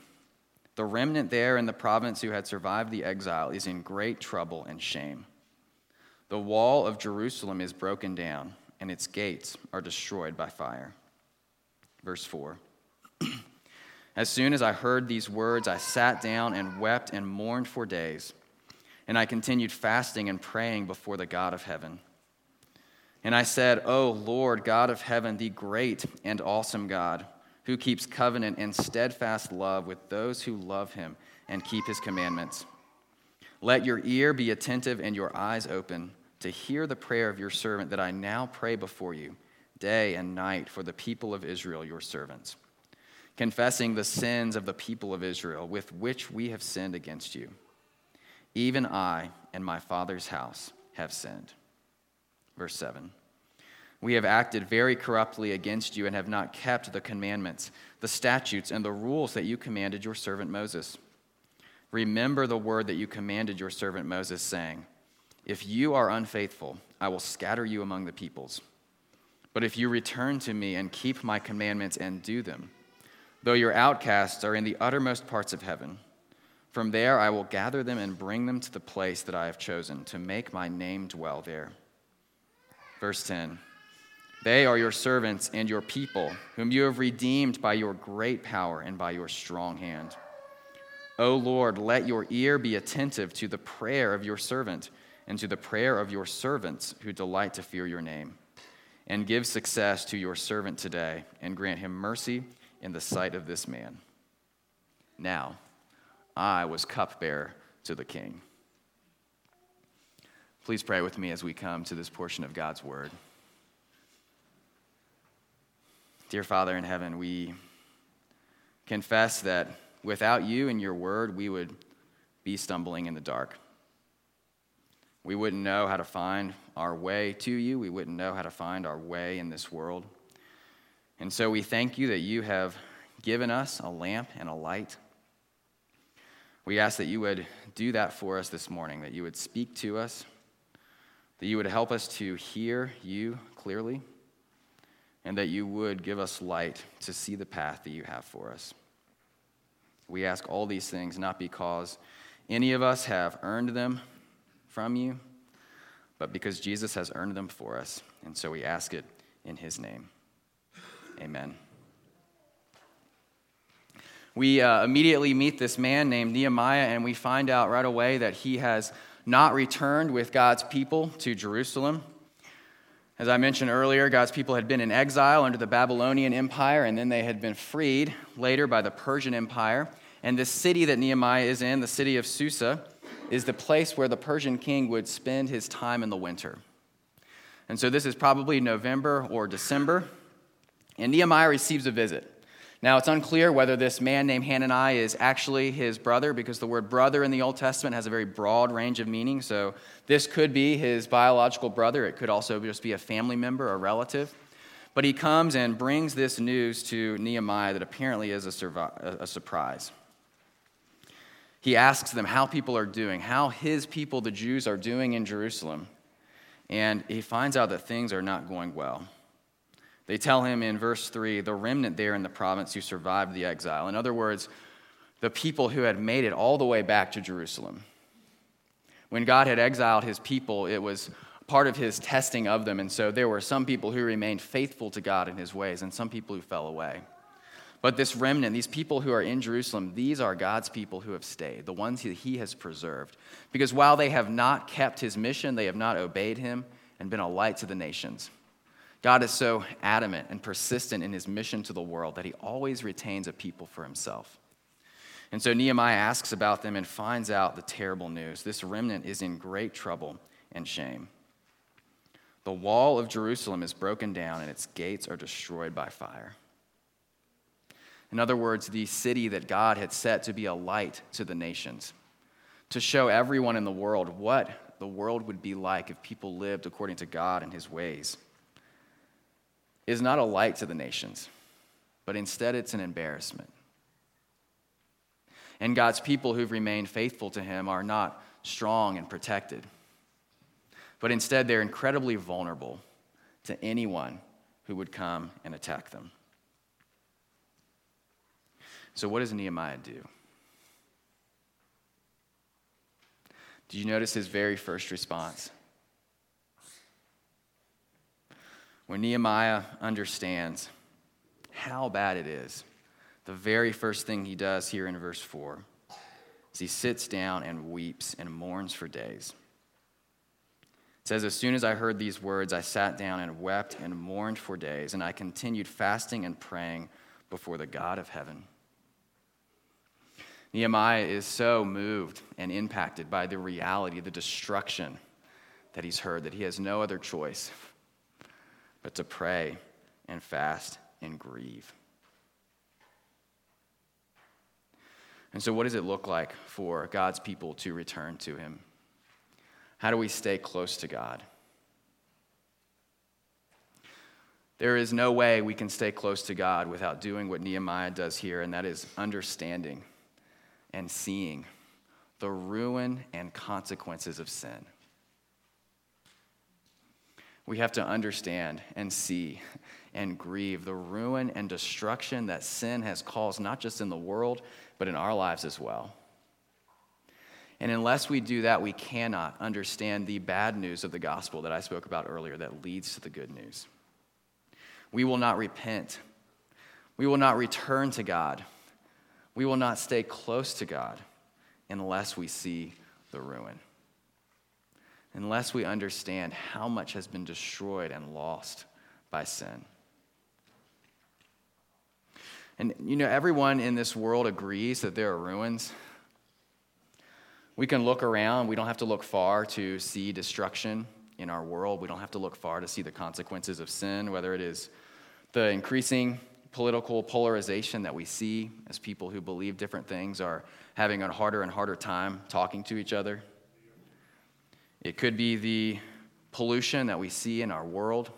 The 0.75 0.85
remnant 0.85 1.31
there 1.31 1.57
in 1.57 1.65
the 1.65 1.73
province 1.73 2.21
who 2.21 2.31
had 2.31 2.47
survived 2.47 2.91
the 2.91 3.03
exile 3.03 3.49
is 3.49 3.67
in 3.67 3.81
great 3.81 4.21
trouble 4.21 4.65
and 4.69 4.81
shame. 4.81 5.25
The 6.29 6.39
wall 6.39 6.87
of 6.87 6.97
Jerusalem 6.97 7.59
is 7.59 7.73
broken 7.73 8.15
down 8.15 8.55
and 8.79 8.89
its 8.89 9.07
gates 9.07 9.57
are 9.73 9.81
destroyed 9.81 10.37
by 10.37 10.49
fire. 10.49 10.93
Verse 12.03 12.23
4. 12.25 12.57
As 14.15 14.29
soon 14.29 14.53
as 14.53 14.61
I 14.61 14.73
heard 14.73 15.07
these 15.07 15.29
words, 15.29 15.67
I 15.67 15.77
sat 15.77 16.21
down 16.21 16.53
and 16.53 16.79
wept 16.79 17.11
and 17.13 17.27
mourned 17.27 17.67
for 17.67 17.85
days. 17.85 18.33
And 19.07 19.17
I 19.17 19.25
continued 19.25 19.71
fasting 19.71 20.29
and 20.29 20.41
praying 20.41 20.85
before 20.85 21.17
the 21.17 21.25
God 21.25 21.53
of 21.53 21.63
heaven. 21.63 21.99
And 23.23 23.35
I 23.35 23.43
said, 23.43 23.81
O 23.85 24.11
Lord, 24.11 24.63
God 24.63 24.89
of 24.89 25.01
heaven, 25.01 25.37
the 25.37 25.49
great 25.49 26.05
and 26.23 26.39
awesome 26.41 26.87
God, 26.87 27.25
who 27.63 27.75
keeps 27.75 28.05
covenant 28.05 28.57
and 28.59 28.73
steadfast 28.73 29.51
love 29.51 29.87
with 29.87 30.09
those 30.09 30.41
who 30.41 30.55
love 30.55 30.93
him 30.93 31.17
and 31.47 31.63
keep 31.63 31.85
his 31.85 31.99
commandments. 31.99 32.65
Let 33.61 33.85
your 33.85 33.99
ear 34.05 34.33
be 34.33 34.51
attentive 34.51 34.99
and 35.01 35.15
your 35.15 35.35
eyes 35.35 35.67
open 35.67 36.11
to 36.39 36.49
hear 36.49 36.87
the 36.87 36.95
prayer 36.95 37.29
of 37.29 37.39
your 37.39 37.49
servant 37.49 37.89
that 37.89 37.99
I 37.99 38.11
now 38.11 38.47
pray 38.47 38.75
before 38.75 39.13
you 39.13 39.35
day 39.79 40.15
and 40.15 40.35
night 40.35 40.69
for 40.69 40.83
the 40.83 40.93
people 40.93 41.33
of 41.33 41.45
Israel, 41.45 41.85
your 41.85 42.01
servants, 42.01 42.55
confessing 43.37 43.95
the 43.95 44.03
sins 44.03 44.55
of 44.55 44.65
the 44.65 44.73
people 44.73 45.13
of 45.13 45.23
Israel 45.23 45.67
with 45.67 45.93
which 45.93 46.29
we 46.29 46.49
have 46.49 46.61
sinned 46.61 46.95
against 46.95 47.35
you. 47.35 47.49
Even 48.55 48.85
I 48.85 49.29
and 49.53 49.63
my 49.63 49.79
father's 49.79 50.27
house 50.27 50.73
have 50.93 51.13
sinned. 51.13 51.53
Verse 52.57 52.75
7. 52.75 53.11
We 54.01 54.13
have 54.13 54.25
acted 54.25 54.69
very 54.69 54.95
corruptly 54.95 55.51
against 55.51 55.97
you 55.97 56.05
and 56.05 56.15
have 56.15 56.29
not 56.29 56.53
kept 56.53 56.93
the 56.93 57.01
commandments, 57.01 57.71
the 57.99 58.07
statutes, 58.07 58.71
and 58.71 58.83
the 58.83 58.91
rules 58.91 59.33
that 59.33 59.43
you 59.43 59.57
commanded 59.57 60.05
your 60.05 60.15
servant 60.15 60.49
Moses. 60.49 60.97
Remember 61.91 62.47
the 62.47 62.57
word 62.57 62.87
that 62.87 62.95
you 62.95 63.07
commanded 63.07 63.59
your 63.59 63.69
servant 63.69 64.05
Moses, 64.05 64.41
saying, 64.41 64.85
If 65.49 65.65
you 65.65 65.95
are 65.95 66.11
unfaithful, 66.11 66.77
I 67.01 67.07
will 67.07 67.19
scatter 67.19 67.65
you 67.65 67.81
among 67.81 68.05
the 68.05 68.13
peoples. 68.13 68.61
But 69.51 69.63
if 69.63 69.77
you 69.77 69.89
return 69.89 70.37
to 70.41 70.53
me 70.53 70.75
and 70.75 70.91
keep 70.91 71.23
my 71.23 71.39
commandments 71.39 71.97
and 71.97 72.21
do 72.21 72.43
them, 72.43 72.69
though 73.41 73.53
your 73.53 73.73
outcasts 73.73 74.43
are 74.43 74.53
in 74.53 74.63
the 74.63 74.77
uttermost 74.79 75.25
parts 75.25 75.51
of 75.51 75.63
heaven, 75.63 75.97
from 76.71 76.91
there 76.91 77.19
I 77.19 77.31
will 77.31 77.45
gather 77.45 77.81
them 77.81 77.97
and 77.97 78.15
bring 78.15 78.45
them 78.45 78.59
to 78.59 78.71
the 78.71 78.79
place 78.79 79.23
that 79.23 79.33
I 79.33 79.47
have 79.47 79.57
chosen 79.57 80.03
to 80.03 80.19
make 80.19 80.53
my 80.53 80.67
name 80.67 81.07
dwell 81.07 81.41
there. 81.41 81.71
Verse 82.99 83.25
10 83.25 83.57
They 84.43 84.67
are 84.67 84.77
your 84.77 84.91
servants 84.91 85.49
and 85.51 85.67
your 85.67 85.81
people, 85.81 86.31
whom 86.57 86.69
you 86.69 86.83
have 86.83 86.99
redeemed 86.99 87.59
by 87.59 87.73
your 87.73 87.95
great 87.95 88.43
power 88.43 88.81
and 88.81 88.99
by 88.99 89.09
your 89.09 89.27
strong 89.27 89.77
hand. 89.77 90.15
O 91.17 91.35
Lord, 91.37 91.79
let 91.79 92.07
your 92.07 92.27
ear 92.29 92.59
be 92.59 92.75
attentive 92.75 93.33
to 93.33 93.47
the 93.47 93.57
prayer 93.57 94.13
of 94.13 94.23
your 94.23 94.37
servant 94.37 94.91
and 95.29 95.37
to 95.39 95.47
the 95.47 95.55
prayer 95.55 95.99
of 95.99 96.11
your 96.11 96.25
servants 96.25 96.95
who 97.03 97.13
delight 97.13 97.53
to 97.53 97.63
fear 97.63 97.85
your 97.87 98.01
name. 98.01 98.37
And 99.07 99.25
give 99.25 99.47
success 99.47 100.05
to 100.05 100.17
your 100.17 100.35
servant 100.35 100.77
today, 100.77 101.23
and 101.41 101.55
grant 101.55 101.79
him 101.79 101.91
mercy 101.93 102.43
in 102.81 102.91
the 102.91 103.01
sight 103.01 103.33
of 103.33 103.47
this 103.47 103.67
man. 103.67 103.97
Now, 105.17 105.57
I 106.35 106.65
was 106.65 106.85
cupbearer 106.85 107.53
to 107.85 107.95
the 107.95 108.05
king. 108.05 108.41
Please 110.65 110.83
pray 110.83 111.01
with 111.01 111.17
me 111.17 111.31
as 111.31 111.43
we 111.43 111.53
come 111.53 111.83
to 111.85 111.95
this 111.95 112.09
portion 112.09 112.43
of 112.43 112.53
God's 112.53 112.83
word. 112.83 113.09
Dear 116.29 116.43
Father 116.43 116.77
in 116.77 116.83
heaven, 116.83 117.17
we 117.17 117.55
confess 118.85 119.41
that 119.41 119.69
without 120.03 120.43
you 120.43 120.69
and 120.69 120.79
your 120.79 120.93
word, 120.93 121.35
we 121.35 121.49
would 121.49 121.73
be 122.43 122.57
stumbling 122.57 123.07
in 123.07 123.15
the 123.15 123.21
dark. 123.21 123.57
We 125.23 125.35
wouldn't 125.35 125.61
know 125.61 125.87
how 125.87 125.97
to 125.97 126.03
find 126.03 126.53
our 126.77 126.95
way 126.95 127.33
to 127.39 127.51
you. 127.51 127.77
We 127.77 127.89
wouldn't 127.89 128.15
know 128.15 128.33
how 128.33 128.41
to 128.41 128.51
find 128.51 128.85
our 128.85 128.97
way 128.97 129.39
in 129.39 129.49
this 129.49 129.71
world. 129.71 130.05
And 131.19 131.31
so 131.31 131.49
we 131.49 131.61
thank 131.61 131.97
you 131.97 132.07
that 132.07 132.19
you 132.19 132.41
have 132.41 132.75
given 133.21 133.51
us 133.51 133.79
a 133.81 133.89
lamp 133.89 134.29
and 134.39 134.47
a 134.47 134.53
light. 134.53 134.95
We 136.63 136.79
ask 136.79 136.97
that 136.97 137.05
you 137.05 137.19
would 137.21 137.45
do 137.75 137.91
that 137.91 138.13
for 138.13 138.37
us 138.37 138.49
this 138.49 138.69
morning, 138.69 139.01
that 139.01 139.11
you 139.11 139.23
would 139.23 139.35
speak 139.35 139.75
to 139.75 139.97
us, 139.97 140.23
that 141.39 141.47
you 141.47 141.57
would 141.57 141.65
help 141.65 141.91
us 141.91 142.07
to 142.19 142.35
hear 142.35 142.93
you 143.03 143.39
clearly, 143.55 144.01
and 145.25 145.37
that 145.37 145.47
you 145.47 145.67
would 145.67 146.03
give 146.03 146.19
us 146.19 146.41
light 146.41 146.81
to 147.01 147.11
see 147.11 147.35
the 147.35 147.45
path 147.45 147.81
that 147.83 147.89
you 147.89 148.03
have 148.03 148.23
for 148.23 148.51
us. 148.51 148.73
We 150.07 150.25
ask 150.25 150.47
all 150.47 150.65
these 150.65 150.89
things 150.89 151.19
not 151.19 151.37
because 151.39 151.97
any 152.49 152.71
of 152.71 152.81
us 152.81 153.05
have 153.05 153.37
earned 153.43 153.69
them 153.69 153.99
from 154.69 154.95
you, 154.95 155.19
but 156.17 156.31
because 156.31 156.59
Jesus 156.59 156.93
has 156.93 157.11
earned 157.15 157.35
them 157.35 157.47
for 157.47 157.77
us. 157.77 158.01
And 158.25 158.37
so 158.37 158.51
we 158.51 158.63
ask 158.63 158.93
it 158.93 159.05
in 159.45 159.57
his 159.57 159.79
name. 159.79 160.09
Amen. 161.19 161.55
We 164.35 164.61
uh, 164.61 164.83
immediately 164.83 165.33
meet 165.33 165.57
this 165.57 165.77
man 165.77 166.09
named 166.09 166.31
Nehemiah, 166.31 166.87
and 166.87 167.03
we 167.03 167.13
find 167.13 167.49
out 167.49 167.69
right 167.69 167.83
away 167.83 168.19
that 168.19 168.35
he 168.35 168.57
has 168.59 168.93
not 169.25 169.53
returned 169.53 170.11
with 170.11 170.31
God's 170.31 170.63
people 170.63 171.09
to 171.19 171.35
Jerusalem. 171.35 172.03
As 173.17 173.27
I 173.27 173.35
mentioned 173.35 173.69
earlier, 173.69 174.07
God's 174.07 174.31
people 174.31 174.55
had 174.55 174.67
been 174.67 174.79
in 174.79 174.91
exile 174.91 175.43
under 175.43 175.57
the 175.57 175.67
Babylonian 175.67 176.33
Empire, 176.33 176.85
and 176.85 176.97
then 176.97 177.09
they 177.09 177.23
had 177.23 177.41
been 177.41 177.53
freed 177.53 178.13
later 178.37 178.65
by 178.65 178.81
the 178.81 178.91
Persian 178.91 179.33
Empire. 179.33 179.89
And 180.23 180.39
this 180.39 180.49
city 180.49 180.85
that 180.85 180.99
Nehemiah 180.99 181.43
is 181.43 181.61
in, 181.61 181.81
the 181.81 181.87
city 181.87 182.15
of 182.15 182.25
Susa, 182.25 182.85
is 183.29 183.45
the 183.45 183.53
place 183.53 183.95
where 183.95 184.07
the 184.07 184.17
Persian 184.17 184.57
king 184.57 184.89
would 184.89 185.07
spend 185.07 185.49
his 185.49 185.67
time 185.67 186.03
in 186.03 186.09
the 186.09 186.17
winter. 186.17 186.59
And 187.67 187.79
so 187.79 187.89
this 187.89 188.05
is 188.05 188.15
probably 188.15 188.59
November 188.59 189.27
or 189.29 189.47
December, 189.47 190.05
and 190.97 191.11
Nehemiah 191.11 191.49
receives 191.49 191.85
a 191.85 191.91
visit. 191.91 192.35
Now, 192.81 192.97
it's 192.97 193.09
unclear 193.09 193.51
whether 193.51 193.75
this 193.75 193.99
man 193.99 194.25
named 194.25 194.45
Hanani 194.45 194.97
is 194.97 195.17
actually 195.19 195.69
his 195.69 195.97
brother 195.97 196.31
because 196.31 196.59
the 196.59 196.67
word 196.67 196.89
brother 196.89 197.25
in 197.25 197.31
the 197.31 197.41
Old 197.41 197.57
Testament 197.57 197.93
has 197.93 198.07
a 198.07 198.09
very 198.09 198.23
broad 198.23 198.71
range 198.71 199.01
of 199.01 199.07
meaning. 199.07 199.41
So, 199.41 199.73
this 200.07 200.27
could 200.27 200.53
be 200.53 200.77
his 200.77 201.05
biological 201.05 201.69
brother. 201.69 202.05
It 202.05 202.15
could 202.15 202.29
also 202.29 202.57
just 202.61 202.81
be 202.81 202.93
a 202.93 202.97
family 202.97 203.35
member, 203.35 203.73
a 203.73 203.77
relative. 203.77 204.33
But 204.93 205.03
he 205.03 205.11
comes 205.11 205.55
and 205.55 205.77
brings 205.77 206.15
this 206.15 206.39
news 206.39 206.81
to 206.83 207.17
Nehemiah 207.17 207.73
that 207.73 207.81
apparently 207.81 208.31
is 208.31 208.45
a, 208.45 208.49
survi- 208.49 209.21
a 209.21 209.27
surprise. 209.27 209.91
He 211.61 211.75
asks 211.75 212.11
them 212.11 212.25
how 212.25 212.45
people 212.45 212.77
are 212.77 212.85
doing, 212.85 213.19
how 213.19 213.49
his 213.49 213.85
people, 213.85 214.21
the 214.21 214.31
Jews, 214.31 214.67
are 214.67 214.77
doing 214.77 215.13
in 215.13 215.25
Jerusalem. 215.25 215.87
And 216.69 217.03
he 217.07 217.21
finds 217.21 217.57
out 217.57 217.69
that 217.69 217.87
things 217.87 218.13
are 218.13 218.21
not 218.21 218.47
going 218.47 218.75
well. 218.75 219.03
They 220.05 220.17
tell 220.17 220.43
him 220.43 220.63
in 220.63 220.77
verse 220.77 221.09
3 221.09 221.41
the 221.41 221.53
remnant 221.53 221.97
there 221.97 222.15
in 222.15 222.23
the 222.23 222.29
province 222.29 222.73
who 222.73 222.81
survived 222.81 223.33
the 223.33 223.45
exile. 223.45 223.87
In 223.87 223.95
other 223.95 224.13
words, 224.13 224.49
the 225.21 225.29
people 225.29 225.69
who 225.69 225.81
had 225.81 225.99
made 225.99 226.23
it 226.23 226.33
all 226.33 226.57
the 226.57 226.65
way 226.65 226.81
back 226.81 227.11
to 227.11 227.21
Jerusalem. 227.21 227.83
When 229.09 229.25
God 229.25 229.47
had 229.47 229.59
exiled 229.59 230.03
his 230.03 230.19
people, 230.19 230.65
it 230.65 230.77
was 230.77 231.09
part 231.47 231.67
of 231.67 231.75
his 231.75 231.99
testing 231.99 232.47
of 232.47 232.63
them. 232.63 232.79
And 232.79 232.91
so 232.91 233.11
there 233.11 233.27
were 233.27 233.41
some 233.41 233.65
people 233.65 233.91
who 233.91 234.03
remained 234.03 234.41
faithful 234.41 234.91
to 234.91 235.01
God 235.01 235.27
in 235.27 235.35
his 235.35 235.53
ways 235.53 235.81
and 235.81 235.93
some 235.93 236.09
people 236.09 236.35
who 236.35 236.41
fell 236.41 236.67
away. 236.67 237.01
But 237.81 237.95
this 237.95 238.15
remnant, 238.15 238.53
these 238.53 238.67
people 238.67 238.99
who 238.99 239.11
are 239.13 239.21
in 239.21 239.41
Jerusalem, 239.41 239.93
these 239.95 240.19
are 240.19 240.35
God's 240.35 240.67
people 240.67 240.99
who 240.99 241.13
have 241.13 241.23
stayed, 241.23 241.65
the 241.65 241.73
ones 241.73 242.03
that 242.03 242.13
He 242.13 242.37
has 242.37 242.53
preserved. 242.53 243.15
Because 243.51 243.73
while 243.73 243.95
they 243.95 244.09
have 244.09 244.29
not 244.29 244.67
kept 244.67 244.99
His 244.99 245.15
mission, 245.15 245.55
they 245.55 245.65
have 245.65 245.77
not 245.77 245.95
obeyed 245.95 246.37
Him 246.37 246.65
and 246.99 247.09
been 247.09 247.21
a 247.21 247.29
light 247.29 247.57
to 247.57 247.65
the 247.65 247.75
nations. 247.75 248.29
God 249.01 249.23
is 249.23 249.31
so 249.31 249.63
adamant 249.81 250.27
and 250.29 250.43
persistent 250.43 251.03
in 251.05 251.13
His 251.13 251.25
mission 251.25 251.63
to 251.63 251.73
the 251.73 251.81
world 251.81 252.15
that 252.15 252.25
He 252.25 252.33
always 252.33 252.83
retains 252.83 253.27
a 253.27 253.33
people 253.33 253.67
for 253.67 253.83
Himself. 253.83 254.39
And 255.31 255.41
so 255.41 255.53
Nehemiah 255.53 255.95
asks 255.95 256.33
about 256.33 256.61
them 256.61 256.75
and 256.75 256.85
finds 256.85 257.31
out 257.31 257.55
the 257.55 257.61
terrible 257.61 258.09
news. 258.09 258.43
This 258.43 258.63
remnant 258.63 259.05
is 259.05 259.21
in 259.21 259.37
great 259.37 259.73
trouble 259.73 260.17
and 260.51 260.67
shame. 260.67 261.07
The 262.43 262.51
wall 262.51 262.97
of 262.99 263.07
Jerusalem 263.07 263.63
is 263.63 263.73
broken 263.73 264.11
down 264.11 264.41
and 264.41 264.49
its 264.49 264.65
gates 264.67 265.07
are 265.07 265.15
destroyed 265.15 265.75
by 265.75 265.89
fire. 265.89 266.33
In 268.11 268.19
other 268.19 268.35
words, 268.35 268.67
the 268.67 268.85
city 268.85 269.27
that 269.29 269.47
God 269.47 269.77
had 269.77 269.93
set 269.93 270.23
to 270.23 270.33
be 270.33 270.45
a 270.45 270.53
light 270.53 271.01
to 271.13 271.23
the 271.23 271.35
nations, 271.35 271.93
to 272.69 272.79
show 272.79 273.07
everyone 273.07 273.55
in 273.55 273.65
the 273.65 273.71
world 273.71 274.09
what 274.09 274.49
the 274.79 274.87
world 274.87 275.27
would 275.27 275.41
be 275.41 275.55
like 275.55 275.89
if 275.89 276.01
people 276.01 276.37
lived 276.37 276.65
according 276.65 276.95
to 276.97 277.05
God 277.05 277.43
and 277.43 277.53
his 277.53 277.69
ways, 277.69 278.17
is 279.85 280.01
not 280.01 280.19
a 280.19 280.23
light 280.23 280.55
to 280.57 280.65
the 280.65 280.73
nations, 280.73 281.29
but 282.05 282.15
instead 282.15 282.55
it's 282.55 282.73
an 282.73 282.79
embarrassment. 282.79 283.51
And 285.59 285.75
God's 285.75 285.99
people 285.99 286.33
who've 286.33 286.51
remained 286.51 286.89
faithful 286.89 287.29
to 287.31 287.41
him 287.41 287.67
are 287.67 287.83
not 287.83 288.23
strong 288.43 288.97
and 288.97 289.09
protected, 289.09 289.65
but 290.99 291.11
instead 291.11 291.47
they're 291.47 291.61
incredibly 291.61 292.15
vulnerable 292.15 292.79
to 293.43 293.61
anyone 293.63 294.19
who 294.65 294.75
would 294.75 294.91
come 294.91 295.31
and 295.43 295.53
attack 295.53 295.89
them. 295.89 296.11
So, 298.99 299.07
what 299.07 299.19
does 299.21 299.31
Nehemiah 299.31 299.77
do? 299.77 300.05
Did 303.69 303.77
you 303.77 303.85
notice 303.85 304.13
his 304.13 304.27
very 304.27 304.57
first 304.57 304.91
response? 304.91 305.51
When 308.87 308.99
Nehemiah 308.99 309.63
understands 309.79 310.67
how 311.53 311.87
bad 311.87 312.17
it 312.17 312.27
is, 312.27 312.65
the 313.23 313.31
very 313.31 313.71
first 313.71 314.05
thing 314.05 314.25
he 314.25 314.35
does 314.35 314.67
here 314.67 314.85
in 314.85 314.97
verse 314.97 315.21
4 315.21 315.63
is 316.53 316.59
he 316.59 316.67
sits 316.67 317.07
down 317.07 317.43
and 317.43 317.71
weeps 317.71 318.17
and 318.19 318.29
mourns 318.29 318.73
for 318.73 318.89
days. 318.89 319.33
It 321.03 321.07
says, 321.07 321.23
As 321.23 321.35
soon 321.35 321.55
as 321.55 321.63
I 321.63 321.73
heard 321.73 321.99
these 321.99 322.21
words, 322.21 322.51
I 322.51 322.59
sat 322.59 322.97
down 322.97 323.21
and 323.21 323.39
wept 323.39 323.77
and 323.81 323.95
mourned 323.95 324.37
for 324.37 324.57
days, 324.57 324.93
and 324.93 325.01
I 325.01 325.13
continued 325.13 325.69
fasting 325.69 326.25
and 326.25 326.37
praying 326.37 326.89
before 327.29 327.57
the 327.57 327.65
God 327.65 327.97
of 327.97 328.09
heaven. 328.09 328.43
Nehemiah 330.53 331.05
is 331.05 331.25
so 331.25 331.63
moved 331.63 332.21
and 332.37 332.51
impacted 332.51 333.09
by 333.09 333.27
the 333.27 333.37
reality, 333.37 333.99
the 333.99 334.09
destruction 334.09 334.97
that 335.73 335.83
he's 335.83 335.99
heard, 335.99 336.23
that 336.23 336.33
he 336.33 336.43
has 336.43 336.59
no 336.59 336.81
other 336.81 336.97
choice 336.97 337.51
but 338.81 338.95
to 338.95 339.03
pray 339.03 339.57
and 340.07 340.23
fast 340.23 340.79
and 341.01 341.19
grieve. 341.19 341.71
And 345.33 345.43
so, 345.43 345.53
what 345.53 345.63
does 345.63 345.75
it 345.75 345.83
look 345.83 346.07
like 346.07 346.33
for 346.47 346.87
God's 346.87 347.19
people 347.19 347.53
to 347.55 347.73
return 347.73 348.17
to 348.17 348.35
Him? 348.35 348.59
How 349.77 349.91
do 349.91 349.97
we 349.97 350.07
stay 350.07 350.37
close 350.37 350.77
to 350.77 350.87
God? 350.87 351.23
There 354.57 354.75
is 354.75 354.91
no 354.91 355.11
way 355.11 355.41
we 355.41 355.53
can 355.53 355.69
stay 355.69 355.91
close 355.91 356.23
to 356.23 356.35
God 356.35 356.67
without 356.67 356.99
doing 356.99 357.29
what 357.29 357.41
Nehemiah 357.41 357.91
does 357.91 358.17
here, 358.17 358.41
and 358.41 358.53
that 358.53 358.65
is 358.65 358.87
understanding 358.97 359.83
and 360.73 360.89
seeing 360.89 361.45
the 362.19 362.29
ruin 362.29 363.03
and 363.13 363.33
consequences 363.33 364.19
of 364.19 364.29
sin. 364.29 364.65
We 367.45 367.57
have 367.57 367.71
to 367.73 367.85
understand 367.85 368.61
and 368.75 368.93
see 368.93 369.41
and 369.93 370.17
grieve 370.17 370.65
the 370.65 370.75
ruin 370.75 371.31
and 371.31 371.49
destruction 371.49 372.27
that 372.27 372.43
sin 372.43 372.83
has 372.83 373.01
caused, 373.01 373.39
not 373.39 373.59
just 373.59 373.81
in 373.81 373.89
the 373.89 373.97
world, 373.97 374.43
but 374.77 374.87
in 374.87 374.95
our 374.95 375.15
lives 375.15 375.45
as 375.45 375.59
well. 375.59 375.93
And 377.59 377.71
unless 377.71 378.07
we 378.07 378.21
do 378.21 378.43
that, 378.43 378.61
we 378.61 378.71
cannot 378.71 379.35
understand 379.39 380.07
the 380.07 380.19
bad 380.19 380.57
news 380.57 380.83
of 380.83 380.91
the 380.91 380.99
gospel 380.99 381.41
that 381.41 381.51
I 381.51 381.59
spoke 381.59 381.85
about 381.85 382.05
earlier 382.07 382.37
that 382.37 382.63
leads 382.63 382.93
to 382.93 383.01
the 383.01 383.09
good 383.09 383.31
news. 383.31 383.67
We 384.91 385.03
will 385.03 385.17
not 385.17 385.37
repent. 385.37 385.99
We 386.97 387.07
will 387.07 387.17
not 387.17 387.37
return 387.37 387.91
to 387.91 388.03
God. 388.03 388.43
We 389.35 389.45
will 389.45 389.57
not 389.57 389.79
stay 389.79 390.03
close 390.03 390.55
to 390.55 390.65
God 390.65 390.99
unless 391.69 392.17
we 392.17 392.27
see 392.27 392.73
the 393.11 393.21
ruin. 393.21 393.59
Unless 395.13 395.53
we 395.53 395.65
understand 395.65 396.33
how 396.33 396.67
much 396.67 396.93
has 396.93 397.07
been 397.07 397.25
destroyed 397.25 397.91
and 397.91 398.13
lost 398.13 398.65
by 399.11 399.23
sin. 399.23 399.65
And 402.59 402.73
you 402.83 402.95
know, 402.97 403.07
everyone 403.07 403.59
in 403.59 403.75
this 403.75 403.95
world 403.95 404.27
agrees 404.27 404.81
that 404.81 404.93
there 404.93 405.11
are 405.11 405.17
ruins. 405.17 405.71
We 407.55 407.67
can 407.67 407.85
look 407.85 408.03
around, 408.03 408.47
we 408.47 408.55
don't 408.55 408.67
have 408.67 408.77
to 408.77 408.85
look 408.85 409.03
far 409.03 409.45
to 409.45 409.79
see 409.79 410.11
destruction 410.11 410.85
in 411.17 411.29
our 411.29 411.43
world. 411.43 411.81
We 411.81 411.87
don't 411.87 411.99
have 411.99 412.11
to 412.11 412.17
look 412.17 412.35
far 412.35 412.59
to 412.59 412.67
see 412.67 412.81
the 412.81 412.91
consequences 412.91 413.59
of 413.59 413.69
sin, 413.69 414.11
whether 414.11 414.33
it 414.33 414.41
is 414.41 414.69
the 415.33 415.49
increasing 415.49 416.19
political 416.51 417.03
polarization 417.03 417.83
that 417.83 417.93
we 417.93 418.05
see 418.05 418.51
as 418.67 418.79
people 418.79 419.09
who 419.09 419.21
believe 419.21 419.57
different 419.57 419.87
things 419.87 420.19
are 420.19 420.43
having 420.73 421.03
a 421.03 421.11
harder 421.11 421.41
and 421.43 421.51
harder 421.51 421.75
time 421.75 422.21
talking 422.29 422.63
to 422.63 422.77
each 422.77 422.93
other. 422.93 423.21
It 424.81 424.97
could 424.97 425.17
be 425.17 425.35
the 425.35 425.79
pollution 426.31 426.87
that 426.87 426.99
we 426.99 427.09
see 427.09 427.41
in 427.41 427.51
our 427.51 427.65
world 427.65 428.11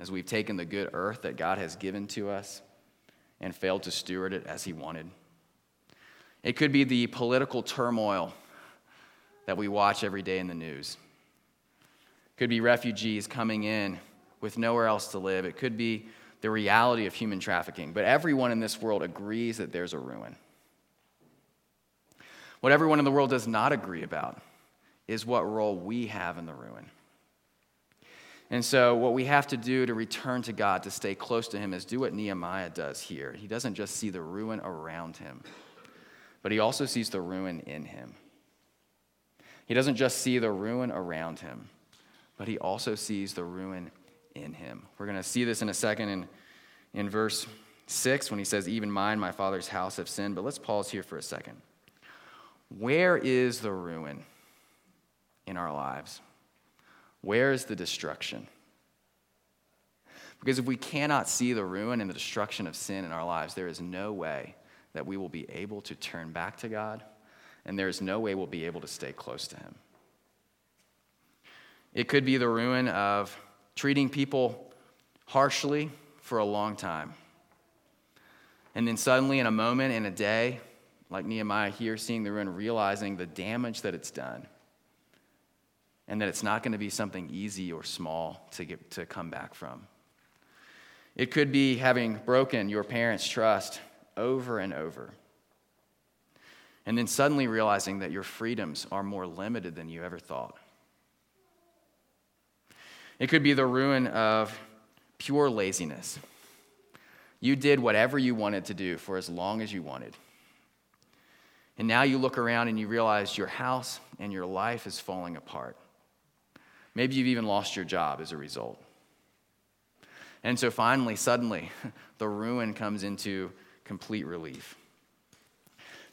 as 0.00 0.10
we've 0.10 0.26
taken 0.26 0.56
the 0.56 0.64
good 0.64 0.90
earth 0.92 1.22
that 1.22 1.36
God 1.36 1.58
has 1.58 1.76
given 1.76 2.06
to 2.08 2.30
us 2.30 2.62
and 3.40 3.54
failed 3.54 3.84
to 3.84 3.90
steward 3.90 4.32
it 4.32 4.46
as 4.46 4.64
he 4.64 4.72
wanted. 4.72 5.08
It 6.42 6.54
could 6.54 6.72
be 6.72 6.84
the 6.84 7.08
political 7.08 7.62
turmoil 7.62 8.32
that 9.46 9.56
we 9.56 9.68
watch 9.68 10.04
every 10.04 10.22
day 10.22 10.38
in 10.38 10.46
the 10.46 10.54
news. 10.54 10.96
It 11.80 12.36
could 12.36 12.50
be 12.50 12.60
refugees 12.60 13.26
coming 13.26 13.64
in 13.64 13.98
with 14.40 14.58
nowhere 14.58 14.86
else 14.86 15.08
to 15.08 15.18
live. 15.18 15.44
It 15.44 15.56
could 15.56 15.76
be 15.76 16.06
the 16.40 16.50
reality 16.50 17.06
of 17.06 17.14
human 17.14 17.40
trafficking. 17.40 17.92
But 17.92 18.04
everyone 18.04 18.52
in 18.52 18.60
this 18.60 18.80
world 18.80 19.02
agrees 19.02 19.58
that 19.58 19.72
there's 19.72 19.92
a 19.92 19.98
ruin. 19.98 20.36
What 22.60 22.72
everyone 22.72 22.98
in 22.98 23.04
the 23.04 23.10
world 23.10 23.30
does 23.30 23.46
not 23.46 23.72
agree 23.72 24.02
about 24.02 24.40
is 25.06 25.24
what 25.24 25.48
role 25.48 25.76
we 25.76 26.06
have 26.08 26.38
in 26.38 26.46
the 26.46 26.54
ruin. 26.54 26.90
And 28.50 28.64
so, 28.64 28.96
what 28.96 29.12
we 29.12 29.26
have 29.26 29.46
to 29.48 29.58
do 29.58 29.84
to 29.84 29.92
return 29.92 30.40
to 30.42 30.54
God, 30.54 30.82
to 30.84 30.90
stay 30.90 31.14
close 31.14 31.48
to 31.48 31.58
Him, 31.58 31.74
is 31.74 31.84
do 31.84 32.00
what 32.00 32.14
Nehemiah 32.14 32.70
does 32.70 33.00
here. 33.00 33.32
He 33.32 33.46
doesn't 33.46 33.74
just 33.74 33.96
see 33.96 34.08
the 34.08 34.22
ruin 34.22 34.60
around 34.60 35.18
him, 35.18 35.42
but 36.42 36.50
he 36.50 36.58
also 36.58 36.86
sees 36.86 37.10
the 37.10 37.20
ruin 37.20 37.60
in 37.60 37.84
him. 37.84 38.14
He 39.66 39.74
doesn't 39.74 39.96
just 39.96 40.18
see 40.18 40.38
the 40.38 40.50
ruin 40.50 40.90
around 40.90 41.40
him, 41.40 41.68
but 42.38 42.48
he 42.48 42.58
also 42.58 42.94
sees 42.94 43.34
the 43.34 43.44
ruin 43.44 43.90
in 44.42 44.52
him. 44.52 44.86
We're 44.98 45.06
going 45.06 45.16
to 45.16 45.22
see 45.22 45.44
this 45.44 45.62
in 45.62 45.68
a 45.68 45.74
second 45.74 46.08
in, 46.08 46.28
in 46.94 47.10
verse 47.10 47.46
6 47.86 48.30
when 48.30 48.38
he 48.38 48.44
says, 48.44 48.68
Even 48.68 48.90
mine, 48.90 49.18
my 49.18 49.32
father's 49.32 49.68
house 49.68 49.96
have 49.96 50.08
sinned. 50.08 50.34
But 50.34 50.44
let's 50.44 50.58
pause 50.58 50.90
here 50.90 51.02
for 51.02 51.16
a 51.16 51.22
second. 51.22 51.60
Where 52.76 53.16
is 53.16 53.60
the 53.60 53.72
ruin 53.72 54.24
in 55.46 55.56
our 55.56 55.72
lives? 55.72 56.20
Where 57.22 57.52
is 57.52 57.64
the 57.64 57.76
destruction? 57.76 58.46
Because 60.40 60.58
if 60.58 60.66
we 60.66 60.76
cannot 60.76 61.28
see 61.28 61.52
the 61.52 61.64
ruin 61.64 62.00
and 62.00 62.08
the 62.08 62.14
destruction 62.14 62.66
of 62.66 62.76
sin 62.76 63.04
in 63.04 63.12
our 63.12 63.24
lives, 63.24 63.54
there 63.54 63.66
is 63.66 63.80
no 63.80 64.12
way 64.12 64.54
that 64.92 65.06
we 65.06 65.16
will 65.16 65.28
be 65.28 65.50
able 65.50 65.80
to 65.82 65.94
turn 65.94 66.32
back 66.32 66.56
to 66.58 66.68
God, 66.68 67.02
and 67.64 67.78
there 67.78 67.88
is 67.88 68.00
no 68.00 68.20
way 68.20 68.34
we'll 68.34 68.46
be 68.46 68.64
able 68.64 68.80
to 68.80 68.86
stay 68.86 69.12
close 69.12 69.48
to 69.48 69.56
Him. 69.56 69.74
It 71.92 72.06
could 72.06 72.24
be 72.24 72.36
the 72.36 72.48
ruin 72.48 72.88
of 72.88 73.36
treating 73.78 74.08
people 74.08 74.72
harshly 75.26 75.88
for 76.20 76.38
a 76.38 76.44
long 76.44 76.74
time. 76.74 77.14
And 78.74 78.88
then 78.88 78.96
suddenly, 78.96 79.38
in 79.38 79.46
a 79.46 79.52
moment, 79.52 79.94
in 79.94 80.04
a 80.04 80.10
day, 80.10 80.58
like 81.10 81.24
Nehemiah 81.24 81.70
here, 81.70 81.96
seeing 81.96 82.24
the 82.24 82.32
ruin, 82.32 82.52
realizing 82.56 83.16
the 83.16 83.24
damage 83.24 83.82
that 83.82 83.94
it's 83.94 84.10
done 84.10 84.48
and 86.08 86.20
that 86.20 86.28
it's 86.28 86.42
not 86.42 86.64
going 86.64 86.72
to 86.72 86.78
be 86.78 86.90
something 86.90 87.30
easy 87.30 87.72
or 87.72 87.84
small 87.84 88.48
to, 88.52 88.64
get, 88.64 88.90
to 88.90 89.06
come 89.06 89.30
back 89.30 89.54
from. 89.54 89.86
It 91.14 91.30
could 91.30 91.52
be 91.52 91.76
having 91.76 92.18
broken 92.26 92.68
your 92.68 92.82
parents' 92.82 93.28
trust 93.28 93.80
over 94.16 94.58
and 94.58 94.74
over. 94.74 95.14
And 96.84 96.98
then 96.98 97.06
suddenly 97.06 97.46
realizing 97.46 98.00
that 98.00 98.10
your 98.10 98.24
freedoms 98.24 98.88
are 98.90 99.04
more 99.04 99.26
limited 99.26 99.76
than 99.76 99.88
you 99.88 100.02
ever 100.02 100.18
thought. 100.18 100.56
It 103.18 103.28
could 103.28 103.42
be 103.42 103.52
the 103.52 103.66
ruin 103.66 104.06
of 104.06 104.56
pure 105.18 105.50
laziness. 105.50 106.18
You 107.40 107.56
did 107.56 107.80
whatever 107.80 108.18
you 108.18 108.34
wanted 108.34 108.66
to 108.66 108.74
do 108.74 108.96
for 108.96 109.16
as 109.16 109.28
long 109.28 109.60
as 109.60 109.72
you 109.72 109.82
wanted. 109.82 110.14
And 111.76 111.86
now 111.86 112.02
you 112.02 112.18
look 112.18 112.38
around 112.38 112.68
and 112.68 112.78
you 112.78 112.88
realize 112.88 113.38
your 113.38 113.46
house 113.46 114.00
and 114.18 114.32
your 114.32 114.46
life 114.46 114.86
is 114.86 114.98
falling 114.98 115.36
apart. 115.36 115.76
Maybe 116.94 117.14
you've 117.14 117.28
even 117.28 117.46
lost 117.46 117.76
your 117.76 117.84
job 117.84 118.20
as 118.20 118.32
a 118.32 118.36
result. 118.36 118.82
And 120.42 120.58
so 120.58 120.70
finally, 120.70 121.14
suddenly, 121.14 121.70
the 122.18 122.28
ruin 122.28 122.74
comes 122.74 123.04
into 123.04 123.52
complete 123.84 124.26
relief. 124.26 124.76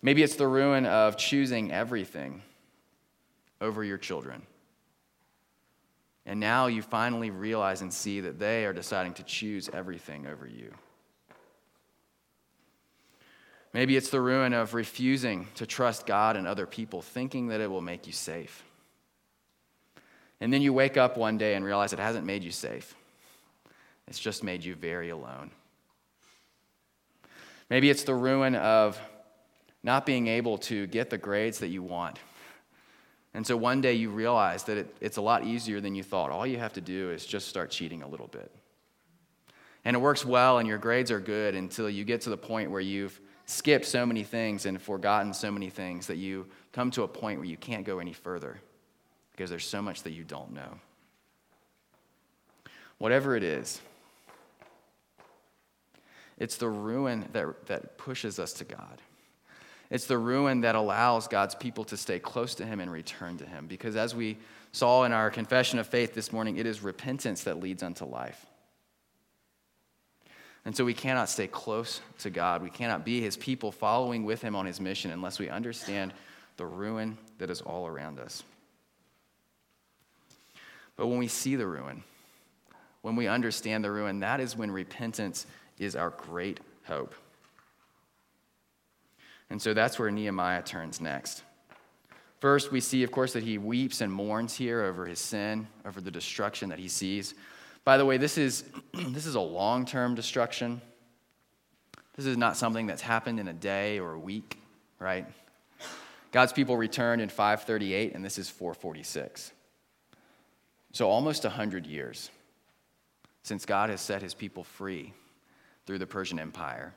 Maybe 0.01 0.21
it's 0.21 0.35
the 0.35 0.47
ruin 0.47 0.85
of 0.85 1.17
choosing 1.17 1.71
everything 1.71 2.43
over 3.59 3.83
your 3.83 3.97
children. 3.97 4.43
And 6.25 6.39
now 6.39 6.67
you 6.67 6.81
finally 6.81 7.29
realize 7.29 7.81
and 7.81 7.93
see 7.93 8.21
that 8.21 8.39
they 8.39 8.65
are 8.65 8.73
deciding 8.73 9.13
to 9.15 9.23
choose 9.23 9.69
everything 9.71 10.25
over 10.25 10.47
you. 10.47 10.73
Maybe 13.73 13.97
it's 13.97 14.09
the 14.09 14.21
ruin 14.21 14.53
of 14.53 14.73
refusing 14.73 15.47
to 15.55 15.65
trust 15.65 16.05
God 16.05 16.37
and 16.37 16.47
other 16.47 16.65
people, 16.65 17.01
thinking 17.01 17.47
that 17.47 17.59
it 17.59 17.69
will 17.69 17.81
make 17.81 18.07
you 18.07 18.13
safe. 18.13 18.63
And 20.39 20.51
then 20.51 20.61
you 20.61 20.73
wake 20.73 20.97
up 20.97 21.17
one 21.17 21.37
day 21.37 21.55
and 21.55 21.65
realize 21.65 21.91
it 21.91 21.99
hasn't 21.99 22.25
made 22.25 22.43
you 22.43 22.51
safe, 22.51 22.95
it's 24.07 24.19
just 24.19 24.43
made 24.43 24.63
you 24.63 24.75
very 24.75 25.09
alone. 25.09 25.51
Maybe 27.69 27.89
it's 27.89 28.03
the 28.03 28.15
ruin 28.15 28.55
of 28.55 28.99
not 29.83 30.05
being 30.05 30.27
able 30.27 30.57
to 30.59 30.87
get 30.87 31.09
the 31.09 31.17
grades 31.17 31.59
that 31.59 31.67
you 31.67 31.83
want. 31.83 32.19
And 33.35 33.45
so 33.45 33.55
one 33.55 33.81
day 33.81 33.93
you 33.93 34.09
realize 34.09 34.63
that 34.63 34.77
it, 34.77 34.95
it's 35.01 35.17
a 35.17 35.21
lot 35.21 35.43
easier 35.43 35.79
than 35.79 35.93
you 35.93 36.01
thought. 36.01 36.31
All 36.31 36.47
you 36.47 36.57
have 36.57 36.73
to 36.73 36.81
do 36.81 37.11
is 37.11 37.25
just 37.25 37.47
start 37.47 37.69
cheating 37.69 38.01
a 38.01 38.07
little 38.07 38.27
bit. 38.27 38.51
And 39.83 39.95
it 39.95 39.99
works 39.99 40.25
well, 40.25 40.57
and 40.57 40.67
your 40.67 40.79
grades 40.79 41.11
are 41.11 41.19
good 41.19 41.53
until 41.53 41.87
you 41.89 42.03
get 42.05 42.21
to 42.21 42.31
the 42.31 42.37
point 42.37 42.71
where 42.71 42.81
you've 42.81 43.19
skipped 43.45 43.85
so 43.85 44.05
many 44.05 44.23
things 44.23 44.65
and 44.65 44.81
forgotten 44.81 45.33
so 45.33 45.51
many 45.51 45.69
things 45.69 46.07
that 46.07 46.17
you 46.17 46.47
come 46.71 46.89
to 46.91 47.03
a 47.03 47.07
point 47.07 47.37
where 47.37 47.47
you 47.47 47.57
can't 47.57 47.85
go 47.85 47.99
any 47.99 48.13
further 48.13 48.57
because 49.31 49.51
there's 49.51 49.67
so 49.67 49.81
much 49.81 50.01
that 50.03 50.13
you 50.13 50.23
don't 50.23 50.51
know. 50.51 50.79
Whatever 52.97 53.35
it 53.35 53.43
is, 53.43 53.81
It's 56.37 56.57
the 56.57 56.67
ruin 56.67 57.25
that, 57.33 57.65
that 57.67 57.97
pushes 57.97 58.39
us 58.39 58.53
to 58.53 58.65
God. 58.65 59.01
It's 59.89 60.05
the 60.05 60.17
ruin 60.17 60.61
that 60.61 60.75
allows 60.75 61.27
God's 61.27 61.55
people 61.55 61.83
to 61.85 61.97
stay 61.97 62.19
close 62.19 62.55
to 62.55 62.65
Him 62.65 62.79
and 62.79 62.91
return 62.91 63.37
to 63.37 63.45
Him. 63.45 63.67
Because 63.67 63.95
as 63.95 64.15
we 64.15 64.37
saw 64.71 65.03
in 65.03 65.11
our 65.11 65.29
confession 65.29 65.79
of 65.79 65.87
faith 65.87 66.13
this 66.13 66.33
morning, 66.33 66.57
it 66.57 66.65
is 66.65 66.81
repentance 66.81 67.43
that 67.43 67.59
leads 67.59 67.83
unto 67.83 68.05
life. 68.05 68.45
And 70.65 70.75
so 70.75 70.83
we 70.83 70.95
cannot 70.95 71.29
stay 71.29 71.47
close 71.47 72.01
to 72.19 72.31
God. 72.31 72.63
We 72.63 72.71
cannot 72.71 73.05
be 73.05 73.21
His 73.21 73.37
people 73.37 73.71
following 73.71 74.25
with 74.25 74.41
Him 74.41 74.55
on 74.55 74.65
His 74.65 74.81
mission 74.81 75.11
unless 75.11 75.37
we 75.37 75.49
understand 75.49 76.13
the 76.57 76.65
ruin 76.65 77.17
that 77.37 77.49
is 77.49 77.61
all 77.61 77.85
around 77.85 78.19
us. 78.19 78.43
But 80.95 81.07
when 81.07 81.19
we 81.19 81.27
see 81.27 81.55
the 81.55 81.67
ruin, 81.67 82.03
when 83.01 83.15
we 83.15 83.27
understand 83.27 83.83
the 83.83 83.91
ruin, 83.91 84.21
that 84.21 84.39
is 84.39 84.57
when 84.57 84.71
repentance 84.71 85.45
is 85.77 85.95
our 85.95 86.09
great 86.09 86.59
hope. 86.85 87.13
And 89.49 89.61
so 89.61 89.73
that's 89.73 89.99
where 89.99 90.11
Nehemiah 90.11 90.63
turns 90.63 90.99
next. 90.99 91.43
First, 92.39 92.71
we 92.71 92.79
see, 92.79 93.03
of 93.03 93.11
course, 93.11 93.33
that 93.33 93.43
he 93.43 93.57
weeps 93.57 94.01
and 94.01 94.11
mourns 94.11 94.55
here 94.55 94.83
over 94.83 95.05
his 95.05 95.19
sin, 95.19 95.67
over 95.85 96.01
the 96.01 96.11
destruction 96.11 96.69
that 96.69 96.79
he 96.79 96.87
sees. 96.87 97.33
By 97.83 97.97
the 97.97 98.05
way, 98.05 98.17
this 98.17 98.37
is, 98.37 98.63
this 98.93 99.25
is 99.25 99.35
a 99.35 99.41
long 99.41 99.85
term 99.85 100.15
destruction. 100.15 100.81
This 102.15 102.25
is 102.25 102.37
not 102.37 102.57
something 102.57 102.87
that's 102.87 103.01
happened 103.01 103.39
in 103.39 103.47
a 103.47 103.53
day 103.53 103.99
or 103.99 104.13
a 104.13 104.19
week, 104.19 104.57
right? 104.99 105.25
God's 106.31 106.53
people 106.53 106.75
returned 106.75 107.21
in 107.21 107.29
538, 107.29 108.13
and 108.13 108.23
this 108.23 108.37
is 108.37 108.49
446. 108.49 109.51
So 110.91 111.09
almost 111.09 111.43
100 111.43 111.85
years 111.85 112.29
since 113.43 113.65
God 113.65 113.89
has 113.89 114.01
set 114.01 114.21
his 114.21 114.33
people 114.33 114.63
free 114.63 115.13
through 115.85 115.99
the 115.99 116.07
Persian 116.07 116.39
Empire. 116.39 116.93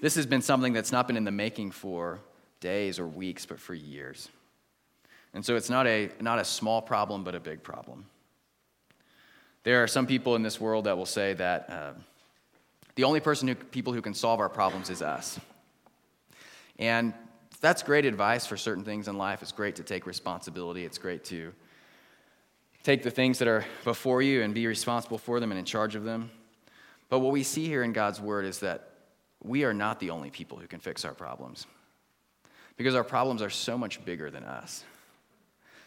This 0.00 0.14
has 0.16 0.26
been 0.26 0.42
something 0.42 0.72
that's 0.72 0.92
not 0.92 1.06
been 1.06 1.16
in 1.16 1.24
the 1.24 1.30
making 1.30 1.70
for 1.70 2.20
days 2.60 2.98
or 2.98 3.06
weeks, 3.06 3.46
but 3.46 3.58
for 3.58 3.74
years. 3.74 4.28
And 5.34 5.44
so 5.44 5.56
it's 5.56 5.70
not 5.70 5.86
a, 5.86 6.10
not 6.20 6.38
a 6.38 6.44
small 6.44 6.80
problem, 6.82 7.24
but 7.24 7.34
a 7.34 7.40
big 7.40 7.62
problem. 7.62 8.06
There 9.64 9.82
are 9.82 9.86
some 9.86 10.06
people 10.06 10.36
in 10.36 10.42
this 10.42 10.60
world 10.60 10.84
that 10.84 10.96
will 10.96 11.06
say 11.06 11.34
that 11.34 11.68
uh, 11.68 11.92
the 12.94 13.04
only 13.04 13.20
person 13.20 13.48
who, 13.48 13.54
people 13.54 13.92
who 13.92 14.00
can 14.00 14.14
solve 14.14 14.40
our 14.40 14.48
problems 14.48 14.90
is 14.90 15.02
us. 15.02 15.38
And 16.78 17.12
that's 17.60 17.82
great 17.82 18.04
advice 18.04 18.46
for 18.46 18.56
certain 18.56 18.84
things 18.84 19.08
in 19.08 19.18
life. 19.18 19.42
It's 19.42 19.52
great 19.52 19.76
to 19.76 19.82
take 19.82 20.06
responsibility. 20.06 20.84
It's 20.84 20.98
great 20.98 21.24
to 21.26 21.52
take 22.82 23.02
the 23.02 23.10
things 23.10 23.38
that 23.40 23.48
are 23.48 23.64
before 23.84 24.22
you 24.22 24.42
and 24.42 24.54
be 24.54 24.66
responsible 24.66 25.18
for 25.18 25.40
them 25.40 25.50
and 25.50 25.58
in 25.58 25.64
charge 25.64 25.94
of 25.94 26.04
them. 26.04 26.30
But 27.08 27.18
what 27.18 27.32
we 27.32 27.42
see 27.42 27.66
here 27.66 27.82
in 27.82 27.92
God's 27.92 28.20
word 28.20 28.44
is 28.44 28.60
that 28.60 28.90
we 29.42 29.64
are 29.64 29.74
not 29.74 30.00
the 30.00 30.10
only 30.10 30.30
people 30.30 30.58
who 30.58 30.66
can 30.66 30.80
fix 30.80 31.04
our 31.04 31.14
problems 31.14 31.66
because 32.76 32.94
our 32.94 33.04
problems 33.04 33.42
are 33.42 33.50
so 33.50 33.78
much 33.78 34.04
bigger 34.04 34.30
than 34.30 34.44
us. 34.44 34.84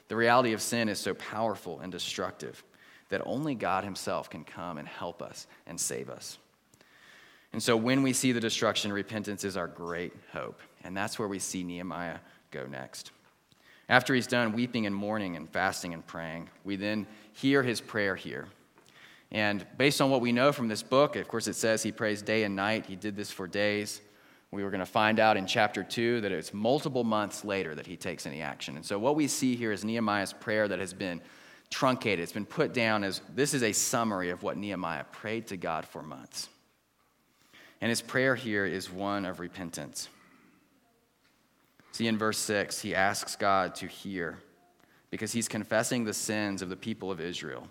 The 0.08 0.15
reality 0.15 0.53
of 0.53 0.62
sin 0.62 0.89
is 0.89 1.00
so 1.00 1.13
powerful 1.13 1.79
and 1.79 1.91
destructive 1.91 2.63
that 3.10 3.22
only 3.25 3.56
God 3.56 3.84
Himself 3.84 4.29
can 4.29 4.44
come 4.44 4.77
and 4.77 4.88
help 4.88 5.22
us 5.22 5.48
and 5.68 5.79
save 5.79 6.10
us. 6.10 6.38
And 7.53 7.62
so 7.62 7.75
when 7.75 8.03
we 8.03 8.13
see 8.13 8.32
the 8.32 8.39
destruction, 8.39 8.94
repentance 8.94 9.44
is 9.44 9.58
our 9.58 9.68
great 9.68 10.13
hope. 10.32 10.60
And 10.84 10.96
that's 10.96 11.18
where 11.18 11.27
we 11.27 11.39
see 11.39 11.63
Nehemiah 11.63 12.20
go 12.51 12.65
next. 12.65 13.12
After 13.88 14.13
he's 14.13 14.27
done 14.27 14.53
weeping 14.53 14.86
and 14.86 14.96
mourning 14.96 15.36
and 15.36 15.50
fasting 15.50 15.94
and 15.96 16.06
praying, 16.06 16.50
we 16.63 16.75
then 16.75 17.08
hear 17.34 17.63
his 17.63 17.82
prayer 17.82 18.15
here. 18.15 18.48
And 19.31 19.65
based 19.77 20.01
on 20.01 20.09
what 20.09 20.21
we 20.21 20.31
know 20.31 20.51
from 20.51 20.68
this 20.68 20.81
book, 20.81 21.15
of 21.15 21.27
course, 21.27 21.48
it 21.48 21.55
says 21.55 21.83
he 21.83 21.92
prays 21.92 22.22
day 22.22 22.44
and 22.44 22.55
night. 22.55 22.85
He 22.87 22.96
did 22.96 23.15
this 23.15 23.31
for 23.31 23.48
days. 23.48 24.01
We 24.51 24.63
were 24.63 24.72
going 24.72 24.79
to 24.79 24.85
find 24.85 25.20
out 25.20 25.37
in 25.37 25.46
chapter 25.46 25.83
2 25.83 26.22
that 26.22 26.31
it's 26.31 26.53
multiple 26.53 27.03
months 27.03 27.46
later 27.46 27.75
that 27.75 27.85
he 27.85 27.96
takes 27.96 28.25
any 28.25 28.42
action. 28.42 28.75
And 28.75 28.85
so, 28.85 28.98
what 28.98 29.15
we 29.15 29.27
see 29.27 29.55
here 29.55 29.72
is 29.72 29.83
Nehemiah's 29.83 30.33
prayer 30.33 30.68
that 30.68 30.79
has 30.79 30.94
been 30.94 31.22
truncated. 31.70 32.24
It's 32.24 32.31
been 32.31 32.48
put 32.48 32.74
down 32.74 33.03
as 33.03 33.22
this 33.35 33.53
is 33.53 33.61
a 33.61 33.72
summary 33.74 34.31
of 34.31 34.42
what 34.42 34.57
Nehemiah 34.57 35.03
prayed 35.11 35.48
to 35.48 35.57
God 35.57 35.85
for 35.85 36.01
months. 36.01 36.50
And 37.81 37.89
his 37.89 38.01
prayer 38.01 38.35
here 38.35 38.65
is 38.65 38.92
one 38.92 39.25
of 39.25 39.39
repentance. 39.39 40.09
See, 41.92 42.07
in 42.07 42.18
verse 42.18 42.37
6, 42.39 42.81
he 42.81 42.96
asks 42.96 43.35
God 43.35 43.75
to 43.75 43.87
hear 43.87 44.39
because 45.11 45.31
he's 45.31 45.48
confessing 45.48 46.03
the 46.03 46.13
sins 46.13 46.61
of 46.61 46.70
the 46.70 46.75
people 46.75 47.11
of 47.11 47.20
Israel, 47.20 47.68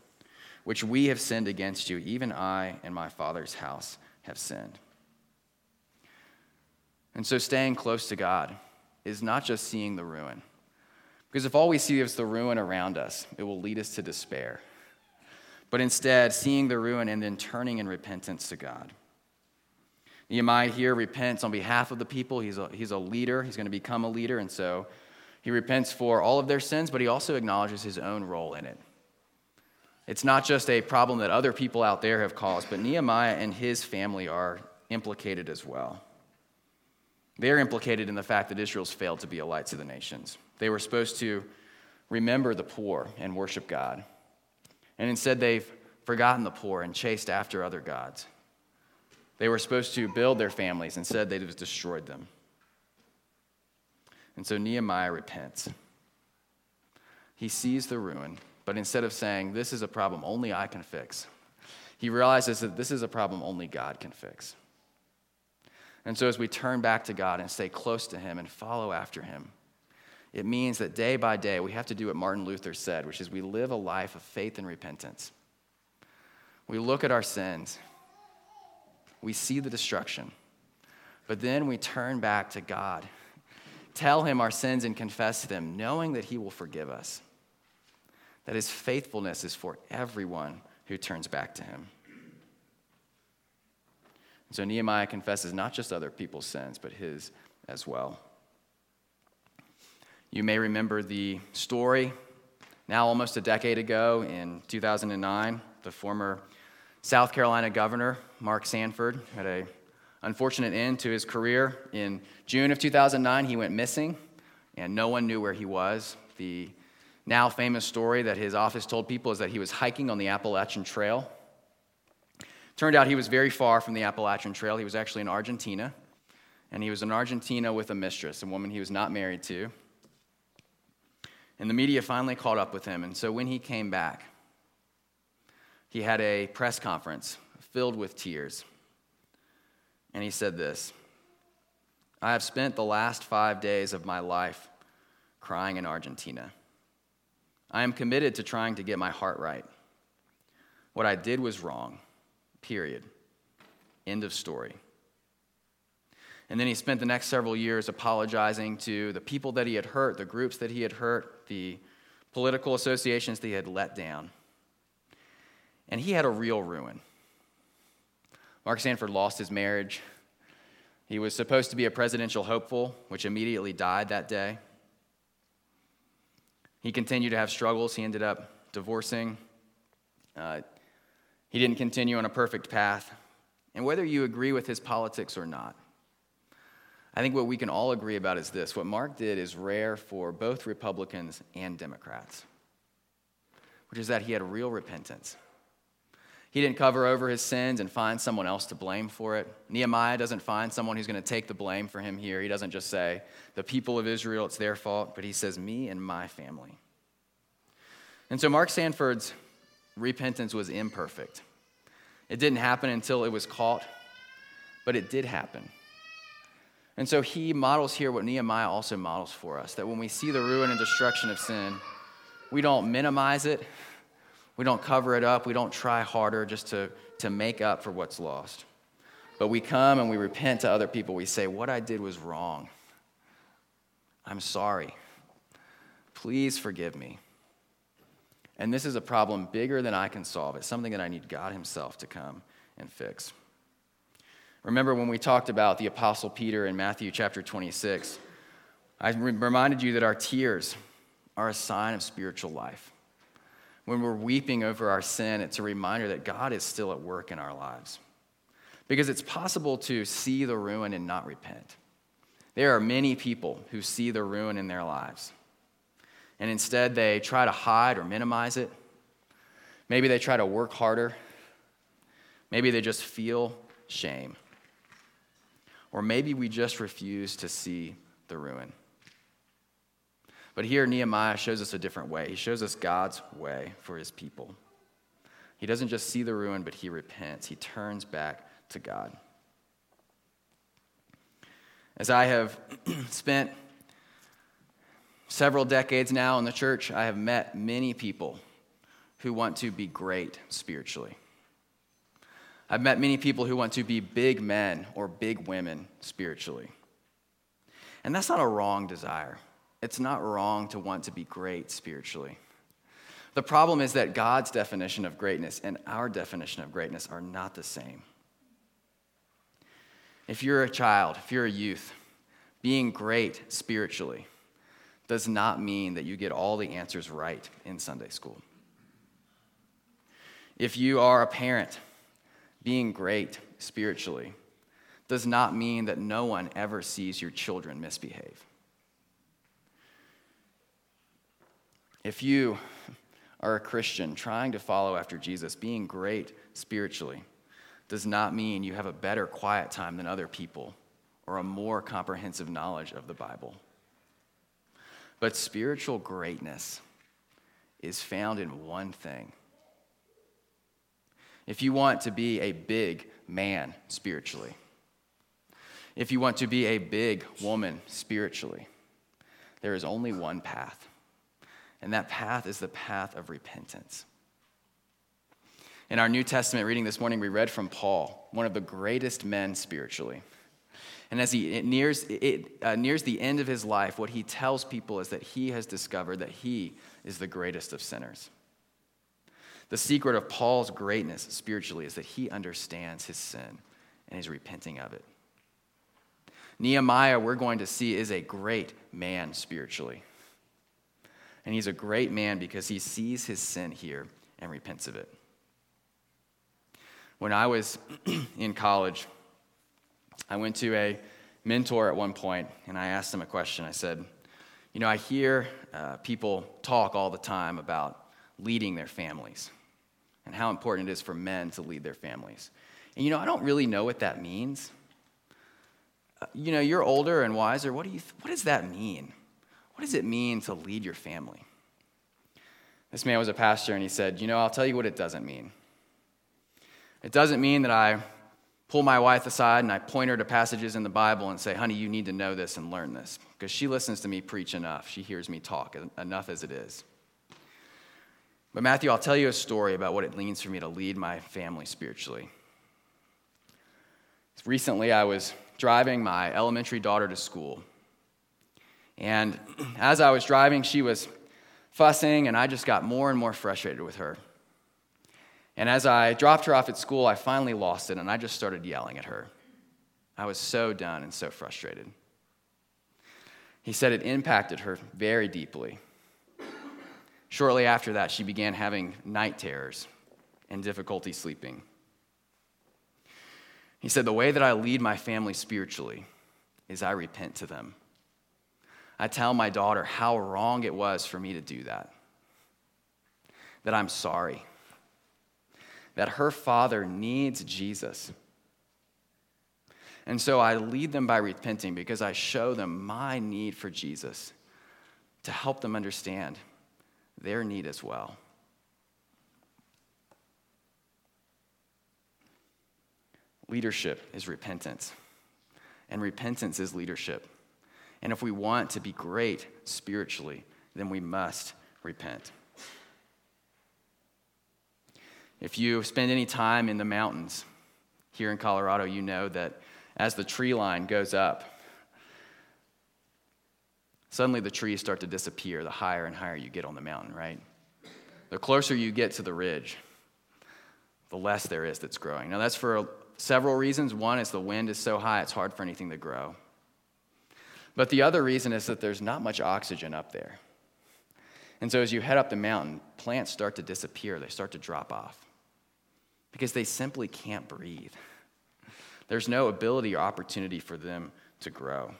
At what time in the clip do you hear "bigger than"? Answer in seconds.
239.52-239.94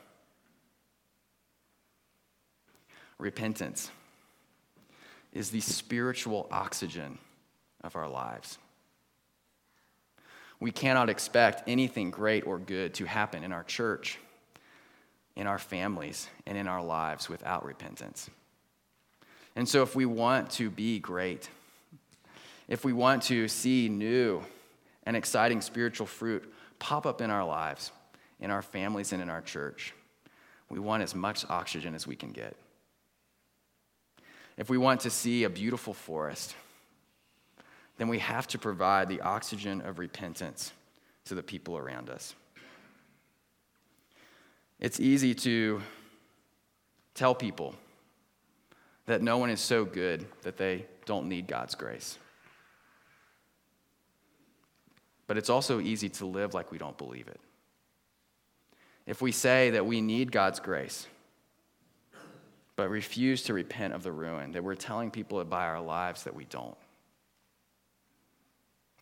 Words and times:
Repentance 3.19 3.93
is 5.33 5.51
the 5.51 5.61
spiritual 5.61 6.49
oxygen 6.51 7.19
of 7.85 7.95
our 7.95 8.09
lives. 8.09 8.59
We 10.59 10.73
cannot 10.73 11.09
expect 11.09 11.69
anything 11.69 12.11
great 12.11 12.49
or 12.49 12.59
good 12.59 12.95
to 12.95 13.05
happen 13.05 13.45
in 13.45 13.53
our 13.53 13.63
church, 13.63 14.19
in 15.39 15.47
our 15.47 15.59
families, 15.59 16.29
and 16.47 16.59
in 16.59 16.67
our 16.67 16.83
lives 16.83 17.29
without 17.29 17.65
repentance. 17.65 18.29
And 19.55 19.69
so, 19.69 19.83
if 19.83 19.95
we 19.95 20.05
want 20.05 20.51
to 20.53 20.69
be 20.69 20.99
great, 20.99 21.49
if 22.67 22.85
we 22.85 22.93
want 22.93 23.23
to 23.25 23.47
see 23.47 23.89
new 23.89 24.43
and 25.05 25.17
exciting 25.17 25.61
spiritual 25.61 26.09
fruit 26.09 26.53
pop 26.81 27.07
up 27.07 27.21
in 27.21 27.31
our 27.31 27.45
lives, 27.47 27.93
in 28.41 28.51
our 28.51 28.63
families, 28.63 29.13
and 29.13 29.23
in 29.23 29.31
our 29.31 29.41
church, 29.41 29.95
we 30.69 30.81
want 30.81 31.05
as 31.05 31.15
much 31.15 31.49
oxygen 31.49 31.95
as 31.95 32.05
we 32.05 32.17
can 32.17 32.33
get. 32.33 32.57
If 34.57 34.69
we 34.69 34.77
want 34.77 35.03
to 35.03 35.11
see 35.11 35.45
a 35.45 35.51
beautiful 35.51 35.95
forest, 35.95 36.57
then 37.97 38.09
we 38.09 38.19
have 38.19 38.49
to 38.49 38.59
provide 38.59 39.09
the 39.09 39.21
oxygen 39.21 39.83
of 39.83 40.01
repentance 40.01 40.73
to 41.27 41.37
the 41.37 41.45
people 41.45 41.79
around 41.79 42.11
us. 42.11 42.35
It's 44.81 45.01
easy 45.01 45.35
to 45.35 45.83
tell 47.15 47.35
people 47.35 47.75
that 49.07 49.23
no 49.23 49.39
one 49.39 49.51
is 49.51 49.61
so 49.61 49.85
good 49.85 50.27
that 50.43 50.57
they 50.57 50.87
don't 51.07 51.29
need 51.29 51.47
God's 51.47 51.75
grace. 51.75 52.19
But 55.27 55.37
it's 55.37 55.51
also 55.51 55.81
easy 55.81 56.09
to 56.11 56.27
live 56.27 56.55
like 56.55 56.71
we 56.71 56.79
don't 56.79 56.97
believe 56.97 57.29
it. 57.29 57.41
If 59.07 59.21
we 59.21 59.33
say 59.33 59.71
that 59.71 59.87
we 59.87 60.01
need 60.01 60.31
God's 60.31 60.61
grace, 60.61 61.07
but 62.77 62.89
refuse 62.89 63.43
to 63.45 63.55
repent 63.55 63.95
of 63.95 64.03
the 64.03 64.13
ruin, 64.13 64.53
that 64.53 64.63
we're 64.63 64.75
telling 64.75 65.11
people 65.11 65.43
by 65.45 65.67
our 65.67 65.81
lives 65.81 66.25
that 66.25 66.35
we 66.35 66.45
don't 66.45 66.77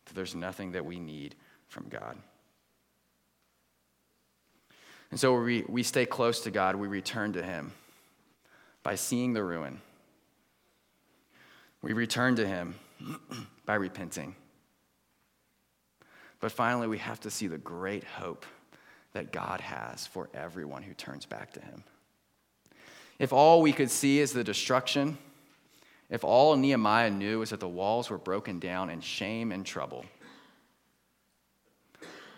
that 0.07 0.15
there's 0.15 0.35
nothing 0.35 0.71
that 0.71 0.85
we 0.85 0.99
need 0.99 1.35
from 1.67 1.87
God. 1.89 2.17
And 5.11 5.19
so 5.19 5.39
we, 5.39 5.63
we 5.67 5.83
stay 5.83 6.05
close 6.05 6.41
to 6.41 6.51
God, 6.51 6.75
we 6.75 6.87
return 6.87 7.33
to 7.33 7.43
Him 7.43 7.71
by 8.83 8.95
seeing 8.95 9.33
the 9.33 9.43
ruin. 9.43 9.81
We 11.81 11.93
return 11.93 12.35
to 12.35 12.47
Him 12.47 12.75
by 13.65 13.75
repenting. 13.75 14.35
But 16.39 16.51
finally, 16.51 16.87
we 16.87 16.97
have 16.99 17.19
to 17.21 17.31
see 17.31 17.47
the 17.47 17.57
great 17.57 18.03
hope 18.03 18.45
that 19.13 19.31
God 19.31 19.61
has 19.61 20.05
for 20.05 20.29
everyone 20.33 20.83
who 20.83 20.93
turns 20.93 21.25
back 21.25 21.53
to 21.53 21.61
Him. 21.61 21.83
If 23.17 23.33
all 23.33 23.61
we 23.61 23.73
could 23.73 23.89
see 23.89 24.19
is 24.19 24.31
the 24.31 24.43
destruction, 24.43 25.17
if 26.09 26.23
all 26.23 26.55
Nehemiah 26.55 27.09
knew 27.09 27.39
was 27.39 27.49
that 27.49 27.59
the 27.59 27.67
walls 27.67 28.09
were 28.09 28.17
broken 28.17 28.59
down 28.59 28.89
in 28.89 29.01
shame 29.01 29.51
and 29.51 29.65
trouble, 29.65 30.05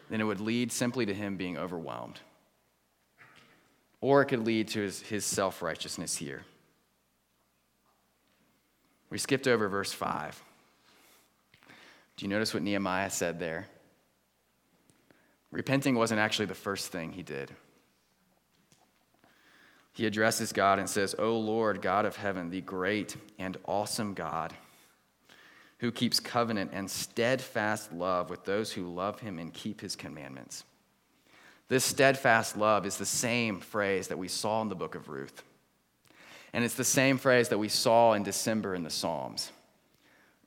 then 0.10 0.22
it 0.22 0.24
would 0.24 0.42
lead 0.42 0.72
simply 0.72 1.06
to 1.06 1.14
him 1.14 1.38
being 1.38 1.58
overwhelmed. 1.58 2.20
Or 4.02 4.22
it 4.22 4.26
could 4.26 4.46
lead 4.46 4.70
to 4.70 4.82
his, 4.82 5.02
his 5.02 5.26
self 5.26 5.62
righteousness 5.62 6.16
here. 6.16 6.44
We 9.10 9.18
skipped 9.18 9.48
over 9.48 9.68
verse 9.68 9.92
5. 9.92 10.42
Do 12.18 12.26
you 12.26 12.30
notice 12.30 12.54
what 12.54 12.64
Nehemiah 12.64 13.10
said 13.10 13.40
there? 13.40 13.68
Repenting 15.52 15.96
wasn't 15.96 16.20
actually 16.20 16.46
the 16.46 16.54
first 16.56 16.92
thing 16.92 17.12
he 17.12 17.24
did. 17.24 17.52
He 19.94 20.06
addresses 20.06 20.54
God 20.54 20.80
and 20.80 20.90
says, 20.90 21.16
O 21.18 21.38
Lord, 21.38 21.82
God 21.82 22.06
of 22.06 22.16
heaven, 22.16 22.50
the 22.50 22.62
great 22.62 23.18
and 23.38 23.58
awesome 23.66 24.14
God, 24.14 24.54
who 25.80 25.92
keeps 25.92 26.20
covenant 26.20 26.72
and 26.74 26.90
steadfast 26.90 27.92
love 27.92 28.30
with 28.30 28.46
those 28.46 28.72
who 28.72 28.94
love 28.94 29.20
him 29.20 29.40
and 29.40 29.54
keep 29.54 29.82
his 29.82 29.96
commandments. 29.96 30.64
This 31.70 31.86
steadfast 31.86 32.58
love 32.58 32.86
is 32.86 32.98
the 32.98 33.06
same 33.06 33.60
phrase 33.60 34.08
that 34.08 34.18
we 34.18 34.28
saw 34.28 34.62
in 34.64 34.70
the 34.70 34.76
book 34.76 34.96
of 34.96 35.08
Ruth. 35.08 35.44
And 36.52 36.66
it's 36.66 36.74
the 36.74 36.84
same 36.84 37.20
phrase 37.20 37.50
that 37.50 37.60
we 37.60 37.70
saw 37.70 38.14
in 38.14 38.24
December 38.24 38.74
in 38.74 38.84
the 38.84 38.90
Psalms. 38.90 39.52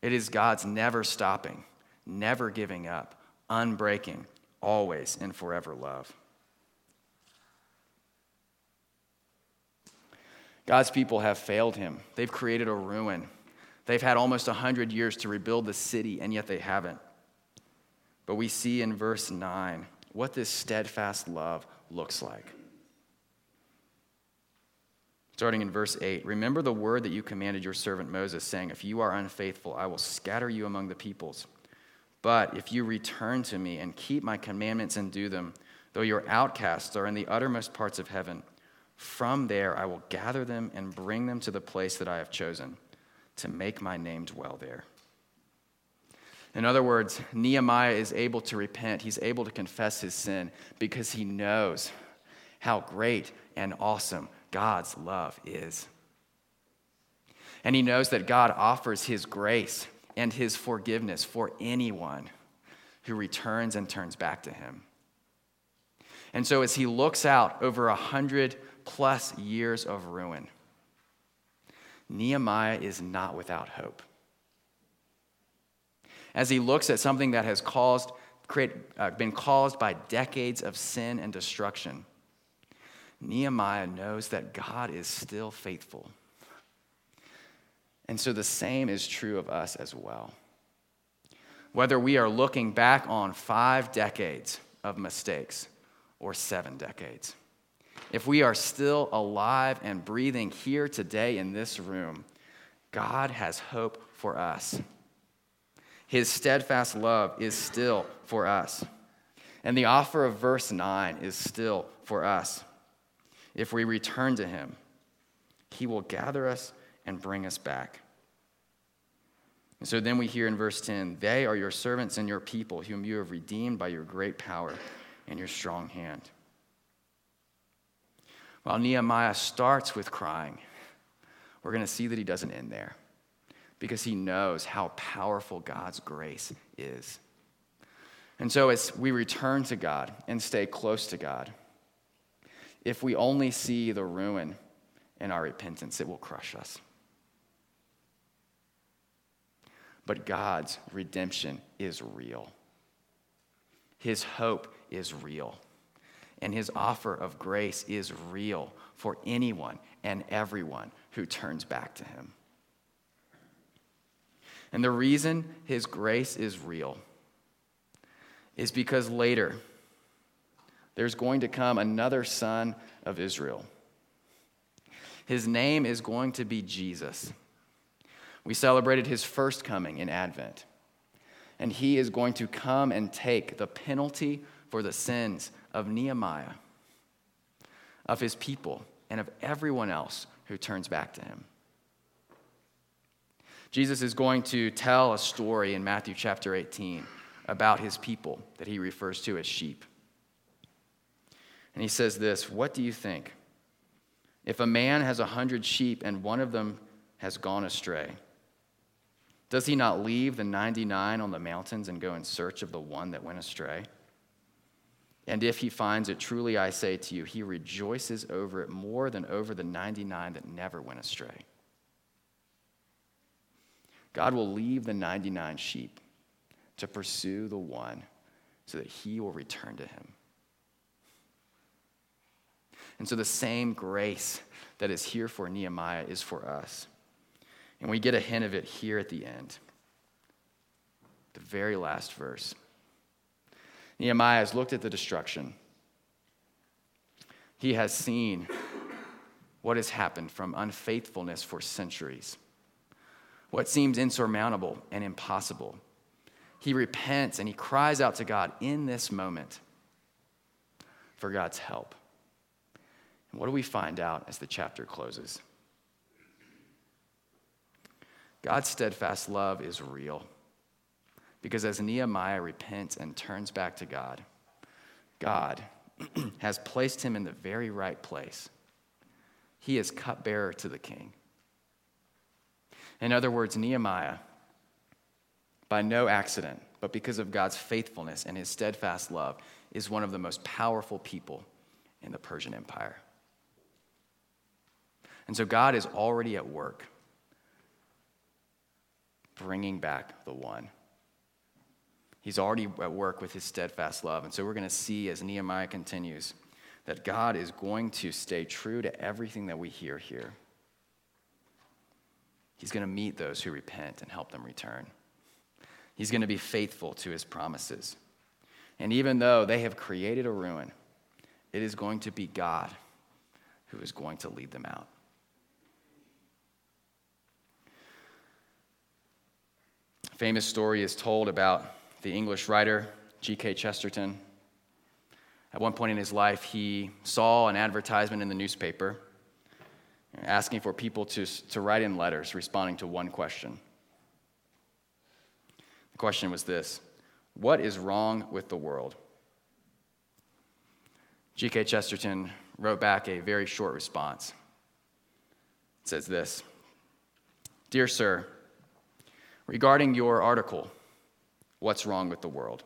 It 0.03 0.13
is 0.13 0.29
God's 0.29 0.65
never 0.65 1.05
stopping, 1.05 1.63
never 2.05 2.51
giving 2.51 2.89
up, 2.89 3.21
unbreaking, 3.49 4.27
always 4.61 5.17
and 5.21 5.35
forever 5.35 5.75
love. 5.75 6.13
God's 10.67 10.91
people 10.91 11.21
have 11.21 11.39
failed 11.39 11.77
him. 11.77 12.01
They've 12.17 12.31
created 12.31 12.67
a 12.67 12.75
ruin. 12.75 13.29
They've 13.87 14.03
had 14.03 14.17
almost 14.17 14.49
100 14.49 14.93
years 14.93 15.17
to 15.19 15.29
rebuild 15.29 15.67
the 15.67 15.75
city, 15.75 16.21
and 16.21 16.35
yet 16.35 16.49
they 16.49 16.59
haven't. 16.59 16.99
But 18.27 18.37
we 18.37 18.49
see 18.49 18.83
in 18.83 18.95
verse 18.95 19.31
9 19.31 19.87
what 20.13 20.33
this 20.33 20.49
steadfast 20.49 21.29
love 21.29 21.67
looks 21.91 22.23
like. 22.23 22.47
Starting 25.33 25.63
in 25.63 25.71
verse 25.71 25.97
8 26.01 26.25
Remember 26.25 26.63
the 26.63 26.73
word 26.73 27.03
that 27.03 27.13
you 27.13 27.23
commanded 27.23 27.65
your 27.65 27.75
servant 27.75 28.11
Moses, 28.11 28.45
saying, 28.45 28.71
If 28.71 28.85
you 28.85 29.01
are 29.01 29.15
unfaithful, 29.17 29.75
I 29.75 29.87
will 29.87 29.99
scatter 29.99 30.49
you 30.49 30.67
among 30.67 30.89
the 30.89 30.95
peoples. 30.95 31.47
But 32.21 32.57
if 32.57 32.73
you 32.73 32.85
return 32.85 33.43
to 33.45 33.59
me 33.59 33.79
and 33.79 33.97
keep 33.97 34.23
my 34.23 34.37
commandments 34.37 34.97
and 34.97 35.11
do 35.11 35.29
them, 35.29 35.55
though 35.93 36.03
your 36.03 36.29
outcasts 36.29 36.95
are 36.95 37.07
in 37.07 37.15
the 37.15 37.27
uttermost 37.27 37.73
parts 37.73 37.99
of 37.99 38.09
heaven, 38.09 38.43
from 38.97 39.49
there 39.49 39.77
I 39.77 39.87
will 39.87 40.03
gather 40.09 40.45
them 40.45 40.71
and 40.75 40.95
bring 40.95 41.27
them 41.27 41.41
to 41.41 41.51
the 41.51 41.61
place 41.61 41.97
that 41.97 42.07
I 42.07 42.19
have 42.19 42.31
chosen 42.31 42.77
to 43.37 43.49
make 43.49 43.83
my 43.83 43.97
name 43.97 44.27
dwell 44.27 44.57
there. 44.61 44.85
In 46.55 46.65
other 46.65 46.83
words, 46.83 47.21
Nehemiah 47.33 47.95
is 47.95 48.13
able 48.13 48.41
to 48.43 48.57
repent. 48.57 49.03
He's 49.03 49.19
able 49.23 49.45
to 49.45 49.51
confess 49.51 50.01
his 50.01 50.15
sin 50.15 50.51
because 50.79 51.13
he 51.13 51.25
knows 51.25 51.91
how 52.59 52.81
great 52.81 53.33
and 53.57 53.75
awesome 53.81 54.29
God's 54.51 54.97
love 54.99 55.39
is. 55.47 55.89
And 57.65 57.75
he 57.75 57.83
knows 57.83 58.11
that 58.11 58.27
God 58.27 58.53
offers 58.57 59.05
his 59.05 59.25
grace 59.25 59.87
and 60.17 60.33
his 60.33 60.57
forgiveness 60.57 61.25
for 61.25 61.53
anyone 61.61 62.29
who 63.05 63.15
returns 63.15 63.77
and 63.77 63.89
turns 63.89 64.17
back 64.17 64.43
to 64.43 64.53
him. 64.53 64.83
And 66.35 66.47
so, 66.47 66.63
as 66.63 66.75
he 66.75 66.87
looks 66.87 67.27
out 67.27 67.63
over 67.63 67.89
a 67.89 67.95
hundred 67.95 68.57
plus 68.85 69.37
years 69.39 69.85
of 69.85 70.07
ruin, 70.07 70.49
Nehemiah 72.09 72.79
is 72.79 73.01
not 73.01 73.37
without 73.37 73.69
hope. 73.69 74.03
As 76.35 76.49
he 76.49 76.59
looks 76.59 76.91
at 76.91 77.01
something 77.01 77.33
that 77.33 77.45
has 77.45 77.61
caused, 77.61 78.11
create, 78.49 78.73
uh, 78.99 79.11
been 79.11 79.33
caused 79.33 79.79
by 79.79 79.95
decades 80.09 80.63
of 80.63 80.77
sin 80.77 81.19
and 81.19 81.33
destruction, 81.33 82.05
Nehemiah 83.21 83.87
knows 83.87 84.29
that 84.29 84.53
God 84.53 84.91
is 84.91 85.07
still 85.07 85.51
faithful. 85.51 86.11
And 88.09 88.19
so 88.19 88.33
the 88.33 88.45
same 88.45 88.89
is 88.89 89.07
true 89.07 89.39
of 89.39 89.49
us 89.49 89.77
as 89.77 89.95
well. 89.95 90.33
Whether 91.73 91.99
we 91.99 92.19
are 92.19 92.29
looking 92.29 92.73
back 92.73 93.07
on 93.09 93.33
five 93.33 93.93
decades 93.93 94.59
of 94.85 94.99
mistakes 94.99 95.69
or 96.19 96.35
seven 96.35 96.77
decades, 96.77 97.35
if 98.13 98.27
we 98.27 98.43
are 98.43 98.55
still 98.55 99.09
alive 99.13 99.79
and 99.83 100.05
breathing 100.05 100.51
here 100.51 100.89
today 100.89 101.39
in 101.39 101.53
this 101.53 101.81
room, 101.81 102.25
God 102.91 103.31
has 103.31 103.59
hope 103.59 104.03
for 104.13 104.37
us. 104.37 104.79
His 106.13 106.29
steadfast 106.29 106.95
love 106.95 107.41
is 107.41 107.55
still 107.55 108.05
for 108.27 108.47
us. 108.47 108.85
And 109.65 109.75
the 109.75 109.87
offer 109.87 110.27
of 110.27 110.37
verse 110.37 110.71
9 110.71 111.17
is 111.23 111.35
still 111.35 111.87
for 112.05 112.23
us. 112.23 112.63
If 113.55 113.73
we 113.73 113.85
return 113.85 114.37
to 114.37 114.47
him, 114.47 114.77
he 115.71 115.87
will 115.87 116.03
gather 116.03 116.47
us 116.47 116.75
and 117.07 117.19
bring 117.19 117.47
us 117.47 117.57
back. 117.57 118.03
And 119.81 119.89
so 119.89 120.01
then 120.01 120.19
we 120.19 120.27
hear 120.27 120.47
in 120.47 120.55
verse 120.55 120.83
10 120.83 121.17
They 121.19 121.47
are 121.47 121.57
your 121.57 121.71
servants 121.71 122.19
and 122.19 122.29
your 122.29 122.41
people, 122.41 122.83
whom 122.83 123.07
you 123.07 123.17
have 123.17 123.31
redeemed 123.31 123.79
by 123.79 123.89
your 123.89 124.05
great 124.05 124.37
power 124.37 124.75
and 125.29 125.39
your 125.39 125.49
strong 125.49 125.89
hand. 125.89 126.29
While 128.65 128.79
Nehemiah 128.79 129.33
starts 129.33 129.95
with 129.95 130.11
crying, 130.11 130.59
we're 131.63 131.73
going 131.73 131.81
to 131.83 131.87
see 131.87 132.07
that 132.09 132.19
he 132.19 132.25
doesn't 132.25 132.51
end 132.51 132.71
there 132.71 132.97
because 133.83 134.05
he 134.05 134.15
knows 134.15 134.65
how 134.65 134.93
powerful 134.95 135.59
God's 135.59 135.99
grace 135.99 136.53
is. 136.79 137.19
And 138.39 138.51
so, 138.51 138.69
as 138.69 138.97
we 138.97 139.11
return 139.11 139.65
to 139.65 139.75
God 139.75 140.13
and 140.29 140.41
stay 140.41 140.67
close 140.67 141.09
to 141.09 141.17
God, 141.17 141.53
if 142.85 143.03
we 143.03 143.17
only 143.17 143.51
see 143.51 143.91
the 143.91 144.05
ruin 144.05 144.55
in 145.21 145.33
our 145.33 145.43
repentance, 145.43 146.01
it 146.01 146.07
will 146.07 146.17
crush 146.17 146.55
us. 146.55 146.79
But 150.07 150.27
God's 150.27 150.79
redemption 150.93 151.61
is 151.81 152.01
real. 152.01 152.53
His 153.99 154.23
hope 154.23 154.73
is 154.93 155.13
real. 155.13 155.59
And 156.41 156.55
his 156.55 156.71
offer 156.77 157.15
of 157.15 157.37
grace 157.37 157.85
is 157.89 158.13
real 158.31 158.73
for 158.95 159.19
anyone 159.27 159.81
and 160.05 160.23
everyone 160.29 160.93
who 161.11 161.27
turns 161.27 161.65
back 161.65 161.97
to 161.97 162.05
him. 162.05 162.33
And 164.73 164.83
the 164.83 164.91
reason 164.91 165.45
his 165.65 165.87
grace 165.87 166.37
is 166.37 166.59
real 166.59 166.97
is 168.57 168.71
because 168.71 169.09
later, 169.11 169.55
there's 170.95 171.15
going 171.15 171.41
to 171.41 171.49
come 171.49 171.79
another 171.79 172.25
son 172.25 172.75
of 173.05 173.19
Israel. 173.19 173.65
His 175.27 175.47
name 175.47 175.87
is 175.87 176.01
going 176.01 176.33
to 176.33 176.45
be 176.45 176.63
Jesus. 176.63 177.33
We 178.45 178.55
celebrated 178.55 179.07
his 179.07 179.25
first 179.25 179.65
coming 179.65 179.99
in 179.99 180.09
Advent. 180.09 180.65
And 181.59 181.73
he 181.73 181.97
is 181.97 182.11
going 182.11 182.33
to 182.35 182.49
come 182.49 182.91
and 182.93 183.13
take 183.13 183.57
the 183.57 183.67
penalty 183.67 184.43
for 184.69 184.83
the 184.83 184.93
sins 184.93 185.51
of 185.73 185.87
Nehemiah, 185.87 186.55
of 188.07 188.21
his 188.21 188.35
people, 188.35 188.85
and 189.11 189.21
of 189.21 189.31
everyone 189.41 189.91
else 189.91 190.27
who 190.47 190.59
turns 190.59 190.89
back 190.89 191.13
to 191.15 191.25
him. 191.25 191.45
Jesus 193.73 194.03
is 194.03 194.13
going 194.13 194.43
to 194.43 194.71
tell 194.71 195.15
a 195.15 195.19
story 195.19 195.75
in 195.75 195.83
Matthew 195.83 196.13
chapter 196.15 196.55
18 196.55 197.07
about 197.49 197.81
his 197.81 197.97
people 197.97 198.39
that 198.59 198.69
he 198.69 198.79
refers 198.79 199.23
to 199.23 199.39
as 199.39 199.47
sheep. 199.47 199.87
And 201.75 201.81
he 201.81 201.89
says 201.89 202.19
this 202.19 202.51
What 202.51 202.75
do 202.75 202.83
you 202.83 202.93
think? 202.93 203.33
If 204.45 204.61
a 204.61 204.67
man 204.67 205.01
has 205.01 205.21
a 205.21 205.27
hundred 205.27 205.65
sheep 205.65 206.03
and 206.05 206.23
one 206.23 206.39
of 206.39 206.53
them 206.53 206.79
has 207.17 207.39
gone 207.39 207.65
astray, 207.65 208.11
does 209.49 209.65
he 209.65 209.75
not 209.75 210.05
leave 210.05 210.37
the 210.37 210.45
99 210.45 211.21
on 211.23 211.31
the 211.31 211.39
mountains 211.39 211.89
and 211.89 211.99
go 211.99 212.15
in 212.15 212.25
search 212.25 212.63
of 212.63 212.73
the 212.73 212.81
one 212.81 213.13
that 213.13 213.25
went 213.25 213.39
astray? 213.39 213.85
And 215.27 215.43
if 215.43 215.59
he 215.59 215.71
finds 215.71 216.11
it, 216.11 216.19
truly 216.19 216.59
I 216.59 216.69
say 216.71 216.99
to 216.99 217.15
you, 217.15 217.25
he 217.25 217.43
rejoices 217.43 218.27
over 218.29 218.61
it 218.63 218.69
more 218.69 219.09
than 219.09 219.25
over 219.27 219.55
the 219.55 219.65
99 219.65 220.35
that 220.35 220.47
never 220.47 220.83
went 220.83 221.01
astray. 221.01 221.47
God 224.13 224.35
will 224.35 224.53
leave 224.53 224.85
the 224.85 224.95
99 224.95 225.57
sheep 225.57 226.01
to 226.77 226.87
pursue 226.87 227.49
the 227.49 227.59
one 227.59 228.03
so 228.67 228.79
that 228.79 228.87
he 228.87 229.21
will 229.21 229.33
return 229.33 229.77
to 229.77 229.87
him. 229.87 230.13
And 232.99 233.09
so 233.09 233.17
the 233.17 233.25
same 233.25 233.73
grace 233.73 234.41
that 234.79 234.91
is 234.91 235.03
here 235.03 235.29
for 235.29 235.49
Nehemiah 235.49 236.05
is 236.09 236.23
for 236.23 236.49
us. 236.49 236.87
And 237.81 237.91
we 237.91 237.99
get 237.99 238.15
a 238.15 238.21
hint 238.21 238.45
of 238.45 238.55
it 238.55 238.65
here 238.65 238.99
at 238.99 239.09
the 239.09 239.27
end, 239.27 239.59
the 241.35 241.41
very 241.41 241.75
last 241.75 242.13
verse. 242.13 242.55
Nehemiah 243.99 244.39
has 244.39 244.55
looked 244.55 244.73
at 244.73 244.83
the 244.83 244.91
destruction. 244.91 245.55
He 247.59 247.75
has 247.75 247.93
seen 247.93 248.49
what 249.63 249.77
has 249.77 249.91
happened 249.91 250.31
from 250.31 250.55
unfaithfulness 250.57 251.43
for 251.43 251.61
centuries, 251.61 252.37
what 253.53 253.69
seems 253.69 253.99
insurmountable 253.99 254.79
and 254.91 255.05
impossible. 255.05 255.77
He 256.59 256.73
repents 256.73 257.39
and 257.39 257.47
he 257.47 257.53
cries 257.53 258.01
out 258.01 258.15
to 258.15 258.25
God 258.25 258.51
in 258.61 258.87
this 258.87 259.13
moment 259.13 259.61
for 261.19 261.31
God's 261.31 261.59
help. 261.59 261.95
And 263.31 263.39
what 263.39 263.47
do 263.47 263.53
we 263.53 263.61
find 263.61 264.01
out 264.01 264.25
as 264.27 264.39
the 264.39 264.47
chapter 264.47 264.87
closes? 264.87 265.39
God's 268.41 268.71
steadfast 268.71 269.29
love 269.29 269.63
is 269.63 269.83
real. 269.83 270.25
Because 271.43 271.67
as 271.67 271.79
Nehemiah 271.79 272.41
repents 272.41 272.97
and 272.97 273.15
turns 273.15 273.51
back 273.51 273.77
to 273.77 273.85
God, 273.87 274.23
God 275.19 275.63
has 276.39 276.59
placed 276.61 277.03
him 277.03 277.17
in 277.17 277.25
the 277.25 277.33
very 277.33 277.69
right 277.69 278.03
place. 278.03 278.49
He 279.59 279.77
is 279.77 279.91
cupbearer 279.91 280.55
to 280.55 280.71
the 280.71 280.79
king. 280.79 281.13
In 283.03 283.13
other 283.13 283.33
words, 283.33 283.57
Nehemiah, 283.57 284.19
by 285.69 285.83
no 285.83 286.07
accident, 286.07 286.63
but 286.81 286.93
because 286.93 287.19
of 287.19 287.33
God's 287.33 287.57
faithfulness 287.57 288.25
and 288.25 288.37
his 288.37 288.49
steadfast 288.49 289.11
love, 289.11 289.37
is 289.73 289.91
one 289.91 290.05
of 290.05 290.13
the 290.13 290.19
most 290.19 290.43
powerful 290.45 291.01
people 291.01 291.45
in 292.03 292.13
the 292.13 292.19
Persian 292.19 292.55
Empire. 292.55 292.97
And 295.27 295.37
so 295.37 295.45
God 295.45 295.75
is 295.75 295.87
already 295.87 296.37
at 296.37 296.49
work 296.49 296.85
bringing 299.35 299.81
back 299.81 300.25
the 300.25 300.33
one. 300.33 300.69
He's 302.21 302.39
already 302.39 302.69
at 302.81 302.93
work 302.93 303.21
with 303.21 303.33
his 303.33 303.43
steadfast 303.43 304.05
love. 304.05 304.23
And 304.25 304.33
so 304.33 304.45
we're 304.45 304.55
going 304.55 304.63
to 304.63 304.71
see 304.71 305.09
as 305.09 305.25
Nehemiah 305.25 305.67
continues 305.67 306.35
that 306.85 307.05
God 307.05 307.35
is 307.35 307.51
going 307.51 307.91
to 307.91 308.13
stay 308.13 308.45
true 308.45 308.81
to 308.81 309.01
everything 309.01 309.47
that 309.47 309.59
we 309.59 309.71
hear 309.71 309.99
here. 309.99 310.35
He's 312.63 312.71
going 312.71 312.83
to 312.83 312.87
meet 312.87 313.17
those 313.17 313.43
who 313.43 313.51
repent 313.51 314.03
and 314.03 314.13
help 314.13 314.31
them 314.31 314.45
return. 314.45 314.87
He's 315.97 316.13
going 316.13 316.21
to 316.21 316.29
be 316.29 316.37
faithful 316.37 316.93
to 316.95 317.11
his 317.11 317.25
promises. 317.25 317.97
And 318.79 318.93
even 318.93 319.19
though 319.19 319.45
they 319.45 319.63
have 319.63 319.75
created 319.75 320.27
a 320.27 320.31
ruin, 320.31 320.71
it 321.53 321.61
is 321.61 321.75
going 321.75 321.99
to 321.99 322.13
be 322.13 322.29
God 322.29 322.71
who 323.67 323.79
is 323.79 323.91
going 323.91 324.19
to 324.19 324.29
lead 324.29 324.53
them 324.53 324.65
out. 324.65 324.87
A 330.13 330.17
famous 330.17 330.45
story 330.45 330.85
is 330.85 330.95
told 330.95 331.29
about 331.29 331.65
the 332.03 332.13
English 332.13 332.49
writer 332.49 332.87
G.K. 333.23 333.55
Chesterton. 333.55 334.21
At 335.53 335.61
one 335.61 335.73
point 335.73 335.91
in 335.91 335.99
his 335.99 336.13
life, 336.13 336.45
he 336.45 336.93
saw 337.03 337.49
an 337.49 337.57
advertisement 337.57 338.23
in 338.23 338.29
the 338.29 338.37
newspaper 338.37 339.01
asking 340.21 340.61
for 340.61 340.73
people 340.73 341.05
to, 341.07 341.25
to 341.25 341.61
write 341.61 341.83
in 341.83 341.97
letters 341.97 342.35
responding 342.35 342.77
to 342.77 342.87
one 342.87 343.09
question. 343.09 343.59
The 345.93 345.99
question 345.99 346.31
was 346.31 346.45
this 346.45 346.81
What 347.35 347.61
is 347.61 347.79
wrong 347.79 348.27
with 348.31 348.49
the 348.49 348.57
world? 348.57 348.97
G.K. 351.35 351.65
Chesterton 351.65 352.31
wrote 352.59 352.81
back 352.81 353.09
a 353.09 353.21
very 353.21 353.47
short 353.47 353.73
response. 353.75 354.35
It 355.83 355.89
says 355.89 356.07
this 356.07 356.43
Dear 357.71 357.89
Sir, 357.89 358.27
regarding 359.47 359.95
your 359.95 360.23
article, 360.23 360.71
What's 361.59 361.87
Wrong 361.87 362.09
with 362.09 362.21
the 362.21 362.29
World? 362.29 362.65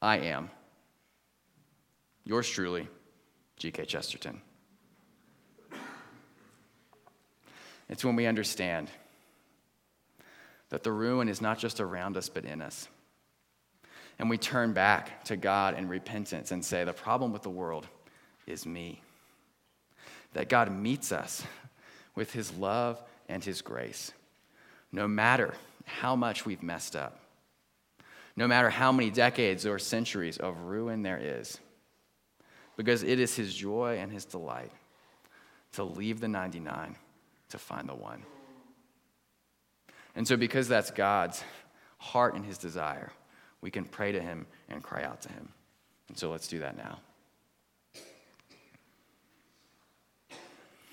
I 0.00 0.18
am. 0.18 0.50
Yours 2.24 2.48
truly, 2.48 2.86
G.K. 3.56 3.84
Chesterton. 3.86 4.40
It's 7.88 8.04
when 8.04 8.16
we 8.16 8.26
understand 8.26 8.90
that 10.70 10.82
the 10.82 10.92
ruin 10.92 11.28
is 11.28 11.40
not 11.40 11.58
just 11.58 11.80
around 11.80 12.16
us, 12.16 12.28
but 12.28 12.44
in 12.44 12.60
us. 12.60 12.88
And 14.18 14.28
we 14.28 14.36
turn 14.36 14.72
back 14.72 15.24
to 15.24 15.36
God 15.36 15.78
in 15.78 15.88
repentance 15.88 16.50
and 16.50 16.64
say, 16.64 16.84
The 16.84 16.92
problem 16.92 17.32
with 17.32 17.42
the 17.42 17.50
world 17.50 17.86
is 18.46 18.66
me. 18.66 19.00
That 20.34 20.48
God 20.48 20.70
meets 20.70 21.12
us 21.12 21.42
with 22.14 22.32
his 22.32 22.52
love 22.54 23.00
and 23.28 23.42
his 23.42 23.62
grace, 23.62 24.12
no 24.92 25.08
matter 25.08 25.54
how 25.84 26.16
much 26.16 26.44
we've 26.44 26.62
messed 26.62 26.96
up, 26.96 27.20
no 28.36 28.46
matter 28.46 28.70
how 28.70 28.92
many 28.92 29.10
decades 29.10 29.64
or 29.64 29.78
centuries 29.78 30.36
of 30.36 30.60
ruin 30.62 31.02
there 31.02 31.20
is, 31.20 31.58
because 32.76 33.02
it 33.02 33.18
is 33.18 33.36
his 33.36 33.54
joy 33.54 33.98
and 33.98 34.12
his 34.12 34.24
delight 34.24 34.72
to 35.72 35.84
leave 35.84 36.20
the 36.20 36.28
99 36.28 36.96
to 37.50 37.58
find 37.58 37.88
the 37.88 37.94
one. 37.94 38.22
And 40.14 40.26
so, 40.26 40.36
because 40.36 40.68
that's 40.68 40.90
God's 40.90 41.42
heart 41.98 42.34
and 42.34 42.44
his 42.44 42.58
desire, 42.58 43.12
we 43.60 43.70
can 43.70 43.84
pray 43.84 44.12
to 44.12 44.20
him 44.20 44.46
and 44.68 44.82
cry 44.82 45.04
out 45.04 45.22
to 45.22 45.28
him. 45.28 45.48
And 46.08 46.18
so, 46.18 46.30
let's 46.30 46.48
do 46.48 46.60
that 46.60 46.76
now. 46.76 46.98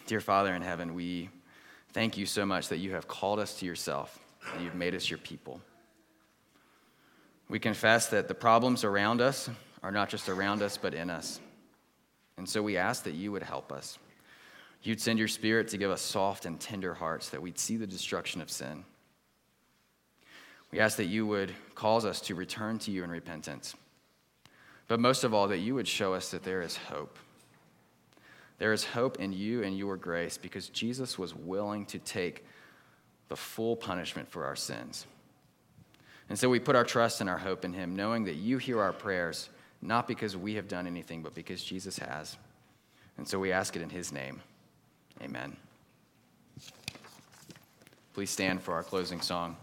Dear 0.07 0.21
Father 0.21 0.53
in 0.53 0.61
heaven, 0.61 0.93
we 0.93 1.29
thank 1.93 2.17
you 2.17 2.27
so 2.27 2.45
much 2.45 2.67
that 2.67 2.77
you 2.77 2.91
have 2.91 3.07
called 3.07 3.39
us 3.39 3.59
to 3.59 3.65
yourself 3.65 4.19
and 4.53 4.63
you've 4.63 4.75
made 4.75 4.93
us 4.93 5.09
your 5.09 5.17
people. 5.17 5.59
We 7.49 7.57
confess 7.57 8.07
that 8.09 8.27
the 8.27 8.35
problems 8.35 8.83
around 8.83 9.21
us 9.21 9.49
are 9.81 9.91
not 9.91 10.09
just 10.09 10.29
around 10.29 10.61
us, 10.61 10.77
but 10.77 10.93
in 10.93 11.09
us. 11.09 11.39
And 12.37 12.47
so 12.47 12.61
we 12.61 12.77
ask 12.77 13.03
that 13.03 13.13
you 13.13 13.31
would 13.31 13.43
help 13.43 13.71
us. 13.71 13.97
You'd 14.86 15.01
send 15.01 15.17
your 15.17 15.27
spirit 15.27 15.67
to 15.69 15.77
give 15.77 15.89
us 15.89 15.99
soft 15.99 16.45
and 16.45 16.59
tender 16.59 16.93
hearts 16.93 17.29
that 17.29 17.41
we'd 17.41 17.57
see 17.57 17.75
the 17.75 17.88
destruction 17.88 18.39
of 18.39 18.51
sin. 18.51 18.86
We 20.71 20.79
ask 20.79 20.97
that 20.97 21.05
you 21.05 21.25
would 21.25 21.53
cause 21.73 22.05
us 22.05 22.21
to 22.21 22.36
return 22.36 22.77
to 22.79 22.91
you 22.91 23.03
in 23.03 23.09
repentance. 23.09 23.75
But 24.88 24.99
most 24.99 25.23
of 25.23 25.33
all, 25.33 25.47
that 25.47 25.57
you 25.57 25.73
would 25.73 25.88
show 25.88 26.13
us 26.13 26.29
that 26.29 26.43
there 26.43 26.61
is 26.61 26.77
hope. 26.77 27.17
There 28.59 28.73
is 28.73 28.86
hope 28.86 29.19
in 29.19 29.33
you 29.33 29.63
and 29.63 29.75
your 29.75 29.97
grace 29.97 30.38
because 30.38 30.69
Jesus 30.69 31.17
was 31.17 31.33
willing 31.33 31.88
to 31.88 31.97
take 31.97 32.45
the 33.27 33.36
full 33.36 33.75
punishment 33.75 34.29
for 34.29 34.45
our 34.45 34.55
sins. 34.55 35.07
And 36.29 36.38
so 36.38 36.47
we 36.47 36.59
put 36.59 36.75
our 36.75 36.83
trust 36.83 37.21
and 37.21 37.29
our 37.29 37.39
hope 37.39 37.65
in 37.65 37.73
him, 37.73 37.95
knowing 37.95 38.25
that 38.25 38.36
you 38.36 38.59
hear 38.59 38.79
our 38.79 38.93
prayers, 38.93 39.49
not 39.81 40.07
because 40.07 40.38
we 40.38 40.53
have 40.53 40.67
done 40.67 40.86
anything, 40.86 41.23
but 41.23 41.33
because 41.33 41.63
Jesus 41.63 41.97
has. 41.97 42.38
And 43.17 43.27
so 43.27 43.39
we 43.39 43.51
ask 43.51 43.75
it 43.75 43.81
in 43.81 43.89
his 43.89 44.11
name. 44.11 44.41
Amen. 45.22 45.55
Please 48.13 48.30
stand 48.30 48.61
for 48.61 48.74
our 48.74 48.84
closing 48.84 49.22
song. 49.22 49.57